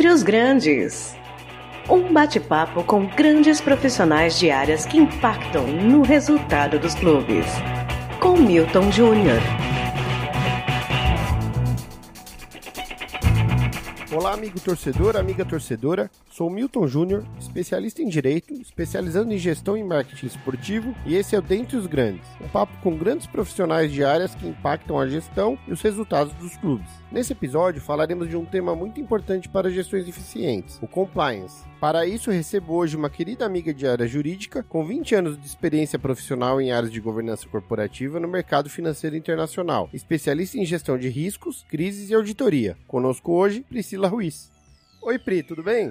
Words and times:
Dentre 0.00 0.14
os 0.14 0.22
Grandes. 0.22 1.14
Um 1.86 2.10
bate-papo 2.10 2.82
com 2.84 3.04
grandes 3.04 3.60
profissionais 3.60 4.38
de 4.38 4.50
áreas 4.50 4.86
que 4.86 4.96
impactam 4.96 5.66
no 5.66 6.00
resultado 6.00 6.78
dos 6.78 6.94
clubes. 6.94 7.44
Com 8.18 8.38
Milton 8.38 8.90
Júnior. 8.90 9.59
Olá, 14.30 14.38
amigo 14.38 14.60
torcedor, 14.60 15.16
amiga 15.16 15.44
torcedora. 15.44 16.08
Sou 16.30 16.48
Milton 16.48 16.86
Júnior, 16.86 17.26
especialista 17.40 18.00
em 18.00 18.06
direito, 18.06 18.54
especializando 18.54 19.34
em 19.34 19.38
gestão 19.38 19.76
e 19.76 19.82
marketing 19.82 20.26
esportivo, 20.26 20.94
e 21.04 21.16
esse 21.16 21.34
é 21.34 21.38
o 21.40 21.42
Dentre 21.42 21.76
os 21.76 21.88
Grandes, 21.88 22.28
um 22.40 22.46
papo 22.46 22.72
com 22.80 22.96
grandes 22.96 23.26
profissionais 23.26 23.90
de 23.90 24.04
áreas 24.04 24.32
que 24.32 24.46
impactam 24.46 25.00
a 25.00 25.08
gestão 25.08 25.58
e 25.66 25.72
os 25.72 25.82
resultados 25.82 26.32
dos 26.34 26.56
clubes. 26.58 26.88
Nesse 27.10 27.32
episódio 27.32 27.82
falaremos 27.82 28.28
de 28.28 28.36
um 28.36 28.44
tema 28.44 28.72
muito 28.76 29.00
importante 29.00 29.48
para 29.48 29.68
gestões 29.68 30.06
eficientes, 30.06 30.78
o 30.80 30.86
compliance. 30.86 31.68
Para 31.80 32.04
isso, 32.04 32.30
recebo 32.30 32.74
hoje 32.74 32.94
uma 32.94 33.08
querida 33.08 33.46
amiga 33.46 33.72
de 33.72 33.86
área 33.86 34.06
jurídica 34.06 34.62
com 34.62 34.84
20 34.84 35.14
anos 35.14 35.40
de 35.40 35.46
experiência 35.46 35.98
profissional 35.98 36.60
em 36.60 36.70
áreas 36.70 36.92
de 36.92 37.00
governança 37.00 37.48
corporativa 37.48 38.20
no 38.20 38.28
mercado 38.28 38.68
financeiro 38.68 39.16
internacional, 39.16 39.88
especialista 39.94 40.58
em 40.58 40.66
gestão 40.66 40.98
de 40.98 41.08
riscos, 41.08 41.64
crises 41.70 42.10
e 42.10 42.14
auditoria. 42.14 42.76
Conosco 42.86 43.32
hoje, 43.32 43.62
Priscila 43.62 44.08
Ruiz. 44.08 44.52
Oi, 45.00 45.18
Pri, 45.18 45.42
tudo 45.42 45.62
bem? 45.62 45.90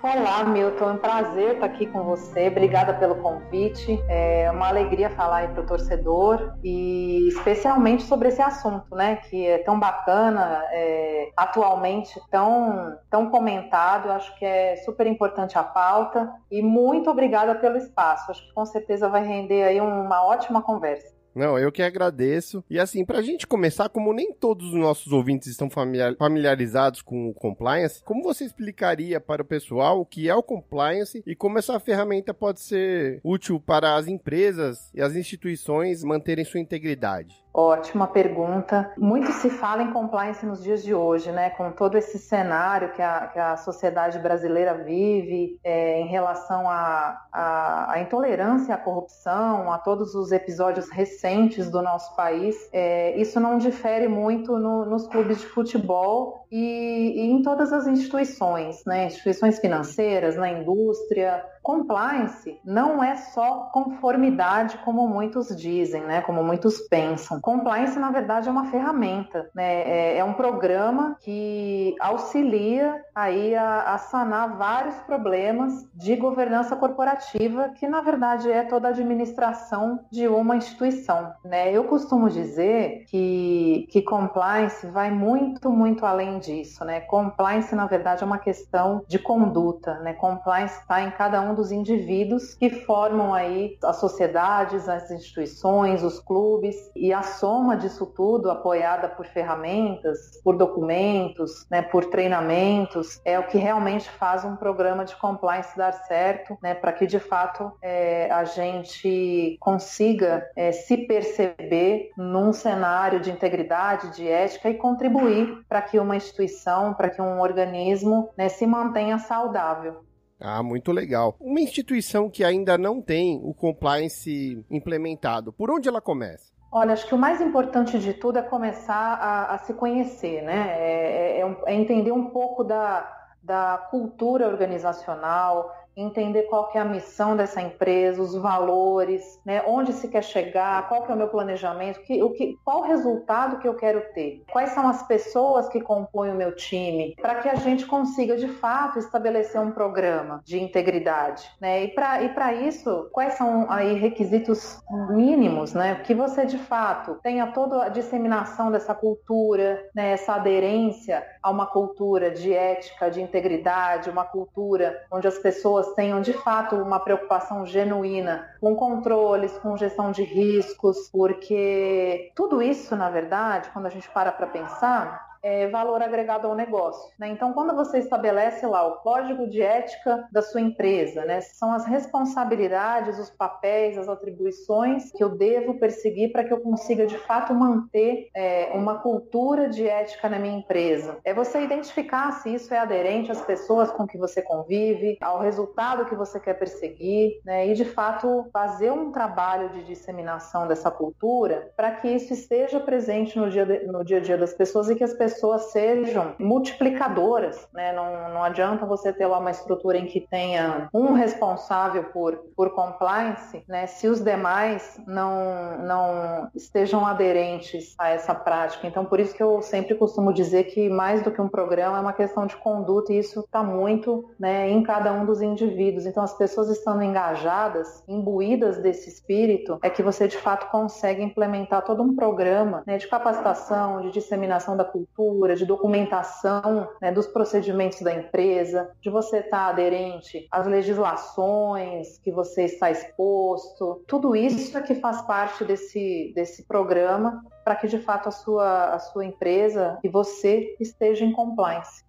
Olá, 0.00 0.44
Milton. 0.44 0.90
É 0.90 0.92
um 0.92 0.96
prazer 0.96 1.54
estar 1.54 1.66
aqui 1.66 1.84
com 1.84 2.04
você. 2.04 2.46
Obrigada 2.46 2.94
pelo 2.94 3.16
convite. 3.16 4.00
É 4.08 4.48
uma 4.48 4.68
alegria 4.68 5.10
falar 5.10 5.38
aí 5.38 5.48
para 5.48 5.62
o 5.62 5.66
torcedor 5.66 6.54
e 6.62 7.26
especialmente 7.26 8.04
sobre 8.04 8.28
esse 8.28 8.40
assunto, 8.40 8.94
né? 8.94 9.16
Que 9.16 9.44
é 9.44 9.58
tão 9.58 9.78
bacana, 9.78 10.62
é, 10.70 11.30
atualmente 11.36 12.20
tão, 12.30 12.96
tão 13.10 13.28
comentado. 13.28 14.12
Acho 14.12 14.38
que 14.38 14.44
é 14.44 14.76
super 14.76 15.04
importante 15.04 15.58
a 15.58 15.64
pauta 15.64 16.32
e 16.48 16.62
muito 16.62 17.10
obrigada 17.10 17.56
pelo 17.56 17.76
espaço. 17.76 18.30
Acho 18.30 18.46
que 18.46 18.54
com 18.54 18.64
certeza 18.64 19.08
vai 19.08 19.26
render 19.26 19.64
aí 19.64 19.80
uma 19.80 20.24
ótima 20.24 20.62
conversa. 20.62 21.17
Não, 21.34 21.58
eu 21.58 21.70
que 21.70 21.82
agradeço. 21.82 22.64
E 22.68 22.78
assim, 22.78 23.04
pra 23.04 23.22
gente 23.22 23.46
começar, 23.46 23.88
como 23.88 24.12
nem 24.12 24.32
todos 24.32 24.68
os 24.68 24.74
nossos 24.74 25.12
ouvintes 25.12 25.48
estão 25.48 25.68
familiarizados 25.70 27.02
com 27.02 27.28
o 27.28 27.34
compliance, 27.34 28.02
como 28.04 28.22
você 28.22 28.44
explicaria 28.44 29.20
para 29.20 29.42
o 29.42 29.44
pessoal 29.44 30.00
o 30.00 30.06
que 30.06 30.28
é 30.28 30.34
o 30.34 30.42
compliance 30.42 31.22
e 31.26 31.34
como 31.34 31.58
essa 31.58 31.78
ferramenta 31.78 32.34
pode 32.34 32.60
ser 32.60 33.20
útil 33.22 33.60
para 33.60 33.96
as 33.96 34.08
empresas 34.08 34.90
e 34.94 35.00
as 35.00 35.14
instituições 35.14 36.02
manterem 36.02 36.44
sua 36.44 36.60
integridade? 36.60 37.34
Ótima 37.60 38.06
pergunta. 38.06 38.92
Muito 38.96 39.32
se 39.32 39.50
fala 39.50 39.82
em 39.82 39.90
compliance 39.90 40.46
nos 40.46 40.62
dias 40.62 40.80
de 40.80 40.94
hoje, 40.94 41.32
né? 41.32 41.50
Com 41.50 41.72
todo 41.72 41.98
esse 41.98 42.16
cenário 42.16 42.92
que 42.92 43.02
a, 43.02 43.26
que 43.26 43.38
a 43.40 43.56
sociedade 43.56 44.16
brasileira 44.20 44.74
vive 44.74 45.58
é, 45.64 46.00
em 46.00 46.06
relação 46.06 46.70
à 46.70 47.96
intolerância 48.00 48.76
à 48.76 48.78
corrupção, 48.78 49.72
a 49.72 49.78
todos 49.78 50.14
os 50.14 50.30
episódios 50.30 50.88
recentes 50.88 51.68
do 51.68 51.82
nosso 51.82 52.14
país. 52.14 52.54
É, 52.72 53.20
isso 53.20 53.40
não 53.40 53.58
difere 53.58 54.06
muito 54.06 54.56
no, 54.56 54.84
nos 54.84 55.08
clubes 55.08 55.40
de 55.40 55.46
futebol 55.46 56.46
e, 56.52 57.12
e, 57.16 57.28
em 57.28 57.42
todas 57.42 57.72
as 57.72 57.88
instituições, 57.88 58.84
né? 58.86 59.06
Instituições 59.06 59.58
financeiras, 59.58 60.36
na 60.36 60.48
indústria. 60.48 61.44
Compliance 61.68 62.58
não 62.64 63.04
é 63.04 63.14
só 63.14 63.68
conformidade, 63.70 64.78
como 64.86 65.06
muitos 65.06 65.54
dizem, 65.54 66.00
né? 66.00 66.22
Como 66.22 66.42
muitos 66.42 66.78
pensam. 66.88 67.38
Compliance, 67.42 67.98
na 67.98 68.10
verdade, 68.10 68.48
é 68.48 68.50
uma 68.50 68.70
ferramenta, 68.70 69.50
né? 69.54 69.82
é, 69.82 70.16
é 70.16 70.24
um 70.24 70.32
programa 70.32 71.18
que 71.20 71.94
auxilia 72.00 73.04
aí 73.14 73.54
a, 73.54 73.92
a, 73.92 73.98
sanar 73.98 74.56
vários 74.56 74.94
problemas 75.00 75.86
de 75.92 76.16
governança 76.16 76.74
corporativa, 76.74 77.68
que 77.70 77.86
na 77.86 78.00
verdade 78.00 78.50
é 78.50 78.62
toda 78.62 78.88
a 78.88 78.90
administração 78.90 80.00
de 80.10 80.26
uma 80.26 80.56
instituição. 80.56 81.34
Né? 81.44 81.70
Eu 81.70 81.84
costumo 81.84 82.30
dizer 82.30 83.04
que, 83.08 83.86
que 83.90 84.00
compliance 84.00 84.86
vai 84.86 85.10
muito, 85.10 85.68
muito 85.68 86.06
além 86.06 86.38
disso. 86.38 86.82
Né? 86.82 87.00
Compliance, 87.00 87.74
na 87.74 87.86
verdade, 87.86 88.22
é 88.22 88.26
uma 88.26 88.38
questão 88.38 89.04
de 89.06 89.18
conduta. 89.18 89.98
Né? 89.98 90.14
Compliance 90.14 90.80
está 90.80 91.02
em 91.02 91.10
cada 91.10 91.42
um 91.42 91.57
dos 91.58 91.72
indivíduos 91.72 92.54
que 92.54 92.70
formam 92.70 93.34
aí 93.34 93.76
as 93.82 93.96
sociedades, 93.96 94.88
as 94.88 95.10
instituições, 95.10 96.04
os 96.04 96.20
clubes 96.20 96.76
e 96.94 97.12
a 97.12 97.22
soma 97.22 97.76
disso 97.76 98.06
tudo, 98.06 98.48
apoiada 98.48 99.08
por 99.08 99.26
ferramentas, 99.26 100.40
por 100.44 100.56
documentos, 100.56 101.66
né, 101.68 101.82
por 101.82 102.04
treinamentos, 102.04 103.20
é 103.24 103.38
o 103.38 103.46
que 103.48 103.58
realmente 103.58 104.08
faz 104.08 104.44
um 104.44 104.54
programa 104.54 105.04
de 105.04 105.16
compliance 105.16 105.76
dar 105.76 105.92
certo, 105.92 106.56
né, 106.62 106.74
para 106.74 106.92
que 106.92 107.06
de 107.06 107.18
fato 107.18 107.72
é, 107.82 108.30
a 108.30 108.44
gente 108.44 109.56
consiga 109.58 110.48
é, 110.54 110.70
se 110.70 110.96
perceber 110.96 112.10
num 112.16 112.52
cenário 112.52 113.18
de 113.18 113.32
integridade, 113.32 114.14
de 114.14 114.28
ética 114.28 114.70
e 114.70 114.74
contribuir 114.74 115.64
para 115.68 115.82
que 115.82 115.98
uma 115.98 116.16
instituição, 116.16 116.94
para 116.94 117.10
que 117.10 117.20
um 117.20 117.40
organismo 117.40 118.30
né, 118.36 118.48
se 118.48 118.64
mantenha 118.64 119.18
saudável. 119.18 120.07
Ah, 120.40 120.62
muito 120.62 120.92
legal. 120.92 121.36
Uma 121.40 121.60
instituição 121.60 122.30
que 122.30 122.44
ainda 122.44 122.78
não 122.78 123.00
tem 123.00 123.40
o 123.42 123.52
compliance 123.52 124.64
implementado, 124.70 125.52
por 125.52 125.70
onde 125.70 125.88
ela 125.88 126.00
começa? 126.00 126.52
Olha, 126.70 126.92
acho 126.92 127.06
que 127.06 127.14
o 127.14 127.18
mais 127.18 127.40
importante 127.40 127.98
de 127.98 128.12
tudo 128.12 128.38
é 128.38 128.42
começar 128.42 128.94
a, 128.94 129.54
a 129.54 129.58
se 129.58 129.72
conhecer, 129.72 130.42
né? 130.42 130.76
É, 130.78 131.40
é, 131.40 131.56
é, 131.66 131.74
entender 131.74 132.12
um 132.12 132.26
pouco 132.26 132.62
da, 132.62 133.10
da 133.42 133.86
cultura 133.90 134.46
organizacional, 134.46 135.74
entender 136.00 136.44
qual 136.44 136.68
que 136.68 136.78
é 136.78 136.80
a 136.80 136.84
missão 136.84 137.36
dessa 137.36 137.60
empresa, 137.60 138.22
os 138.22 138.34
valores, 138.34 139.40
né, 139.44 139.62
onde 139.66 139.92
se 139.92 140.08
quer 140.08 140.22
chegar, 140.22 140.88
qual 140.88 141.02
que 141.02 141.10
é 141.10 141.14
o 141.14 141.18
meu 141.18 141.28
planejamento, 141.28 142.00
que, 142.02 142.22
o 142.22 142.30
que, 142.30 142.56
qual 142.64 142.80
o 142.80 142.86
resultado 142.86 143.58
que 143.58 143.66
eu 143.66 143.74
quero 143.74 144.00
ter, 144.14 144.44
quais 144.52 144.70
são 144.70 144.88
as 144.88 145.02
pessoas 145.06 145.68
que 145.68 145.80
compõem 145.80 146.30
o 146.30 146.34
meu 146.34 146.54
time, 146.54 147.14
para 147.20 147.36
que 147.36 147.48
a 147.48 147.56
gente 147.56 147.86
consiga 147.86 148.36
de 148.36 148.48
fato 148.48 148.98
estabelecer 148.98 149.60
um 149.60 149.72
programa 149.72 150.40
de 150.44 150.62
integridade, 150.62 151.50
né? 151.60 151.84
E 151.84 151.88
para 151.88 152.22
e 152.22 152.28
para 152.30 152.52
isso, 152.52 153.08
quais 153.12 153.34
são 153.34 153.70
aí 153.70 153.94
requisitos 153.94 154.80
mínimos, 155.10 155.74
né? 155.74 155.96
Que 156.04 156.14
você 156.14 156.46
de 156.46 156.58
fato 156.58 157.18
tenha 157.22 157.48
toda 157.48 157.84
a 157.84 157.88
disseminação 157.88 158.70
dessa 158.70 158.94
cultura, 158.94 159.82
né? 159.94 160.12
Essa 160.12 160.34
aderência 160.34 161.24
a 161.42 161.50
uma 161.50 161.66
cultura 161.66 162.30
de 162.30 162.52
ética, 162.52 163.10
de 163.10 163.20
integridade, 163.20 164.10
uma 164.10 164.24
cultura 164.24 165.04
onde 165.10 165.26
as 165.26 165.38
pessoas 165.38 165.87
pessoas 165.88 165.94
tenham 165.94 166.20
de 166.20 166.32
fato 166.32 166.76
uma 166.76 167.00
preocupação 167.00 167.66
genuína 167.66 168.48
com 168.60 168.74
controles, 168.74 169.56
com 169.58 169.76
gestão 169.76 170.10
de 170.10 170.22
riscos, 170.22 171.08
porque 171.10 172.32
tudo 172.34 172.62
isso, 172.62 172.96
na 172.96 173.10
verdade, 173.10 173.70
quando 173.72 173.86
a 173.86 173.90
gente 173.90 174.08
para 174.10 174.32
para 174.32 174.46
pensar, 174.46 175.27
é, 175.48 175.66
valor 175.68 176.02
agregado 176.02 176.46
ao 176.46 176.54
negócio. 176.54 177.10
Né? 177.18 177.28
Então, 177.28 177.54
quando 177.54 177.74
você 177.74 177.98
estabelece 177.98 178.66
lá 178.66 178.86
o 178.86 178.96
código 178.96 179.48
de 179.48 179.62
ética 179.62 180.28
da 180.30 180.42
sua 180.42 180.60
empresa, 180.60 181.24
né, 181.24 181.40
são 181.40 181.72
as 181.72 181.86
responsabilidades, 181.86 183.18
os 183.18 183.30
papéis, 183.30 183.96
as 183.96 184.08
atribuições 184.08 185.10
que 185.10 185.24
eu 185.24 185.30
devo 185.30 185.78
perseguir 185.78 186.32
para 186.32 186.44
que 186.44 186.52
eu 186.52 186.60
consiga 186.60 187.06
de 187.06 187.16
fato 187.16 187.54
manter 187.54 188.28
é, 188.36 188.72
uma 188.74 188.98
cultura 188.98 189.70
de 189.70 189.88
ética 189.88 190.28
na 190.28 190.38
minha 190.38 190.58
empresa. 190.58 191.16
É 191.24 191.32
você 191.32 191.62
identificar 191.62 192.30
se 192.32 192.52
isso 192.52 192.74
é 192.74 192.78
aderente 192.78 193.32
às 193.32 193.40
pessoas 193.40 193.90
com 193.90 194.06
que 194.06 194.18
você 194.18 194.42
convive, 194.42 195.16
ao 195.22 195.40
resultado 195.40 196.04
que 196.04 196.14
você 196.14 196.38
quer 196.38 196.54
perseguir, 196.54 197.40
né, 197.44 197.66
e 197.68 197.74
de 197.74 197.86
fato 197.86 198.46
fazer 198.52 198.90
um 198.90 199.10
trabalho 199.10 199.70
de 199.70 199.84
disseminação 199.84 200.68
dessa 200.68 200.90
cultura 200.90 201.70
para 201.74 201.92
que 201.92 202.08
isso 202.08 202.34
esteja 202.34 202.78
presente 202.78 203.38
no 203.38 203.48
dia, 203.48 203.64
de, 203.64 203.86
no 203.86 204.04
dia 204.04 204.18
a 204.18 204.20
dia 204.20 204.36
das 204.36 204.52
pessoas 204.52 204.90
e 204.90 204.94
que 204.94 205.04
as 205.04 205.14
pessoas 205.14 205.37
pessoas 205.38 205.70
sejam 205.70 206.34
multiplicadoras, 206.38 207.68
né? 207.72 207.92
Não, 207.92 208.34
não 208.34 208.42
adianta 208.42 208.84
você 208.84 209.12
ter 209.12 209.26
lá 209.26 209.38
uma 209.38 209.52
estrutura 209.52 209.96
em 209.96 210.06
que 210.06 210.20
tenha 210.20 210.88
um 210.92 211.12
responsável 211.12 212.04
por, 212.04 212.36
por 212.56 212.70
compliance, 212.74 213.62
né? 213.68 213.86
Se 213.86 214.08
os 214.08 214.20
demais 214.20 215.00
não, 215.06 215.78
não 215.78 216.48
estejam 216.56 217.06
aderentes 217.06 217.94
a 217.98 218.08
essa 218.08 218.34
prática. 218.34 218.86
Então, 218.88 219.04
por 219.04 219.20
isso 219.20 219.32
que 219.32 219.42
eu 219.42 219.62
sempre 219.62 219.94
costumo 219.94 220.32
dizer 220.32 220.64
que 220.64 220.88
mais 220.90 221.22
do 221.22 221.30
que 221.30 221.40
um 221.40 221.48
programa 221.48 221.98
é 221.98 222.00
uma 222.00 222.12
questão 222.12 222.44
de 222.44 222.56
conduta 222.56 223.12
e 223.12 223.18
isso 223.18 223.40
está 223.40 223.62
muito 223.62 224.28
né, 224.40 224.68
em 224.68 224.82
cada 224.82 225.12
um 225.12 225.24
dos 225.24 225.40
indivíduos. 225.40 226.04
Então, 226.04 226.24
as 226.24 226.36
pessoas 226.36 226.68
estando 226.68 227.02
engajadas, 227.02 228.02
imbuídas 228.08 228.78
desse 228.78 229.08
espírito, 229.08 229.78
é 229.82 229.88
que 229.88 230.02
você 230.02 230.26
de 230.26 230.36
fato 230.36 230.68
consegue 230.70 231.22
implementar 231.22 231.84
todo 231.84 232.02
um 232.02 232.16
programa 232.16 232.82
né, 232.84 232.98
de 232.98 233.06
capacitação, 233.06 234.00
de 234.00 234.10
disseminação 234.10 234.76
da 234.76 234.84
cultura 234.84 235.17
de 235.56 235.66
documentação 235.66 236.88
né, 237.00 237.10
dos 237.10 237.26
procedimentos 237.26 238.00
da 238.00 238.14
empresa, 238.14 238.90
de 239.00 239.10
você 239.10 239.38
estar 239.38 239.68
aderente 239.68 240.46
às 240.50 240.66
legislações 240.66 242.18
que 242.18 242.30
você 242.30 242.64
está 242.64 242.90
exposto. 242.90 244.02
Tudo 244.06 244.36
isso 244.36 244.76
é 244.78 244.82
que 244.82 244.94
faz 244.94 245.22
parte 245.22 245.64
desse, 245.64 246.32
desse 246.34 246.64
programa 246.64 247.44
para 247.64 247.76
que 247.76 247.88
de 247.88 247.98
fato 247.98 248.28
a 248.28 248.32
sua, 248.32 248.94
a 248.94 248.98
sua 248.98 249.24
empresa 249.24 249.98
e 250.02 250.08
você 250.08 250.76
esteja 250.80 251.24
em 251.24 251.32
compliance. 251.32 252.07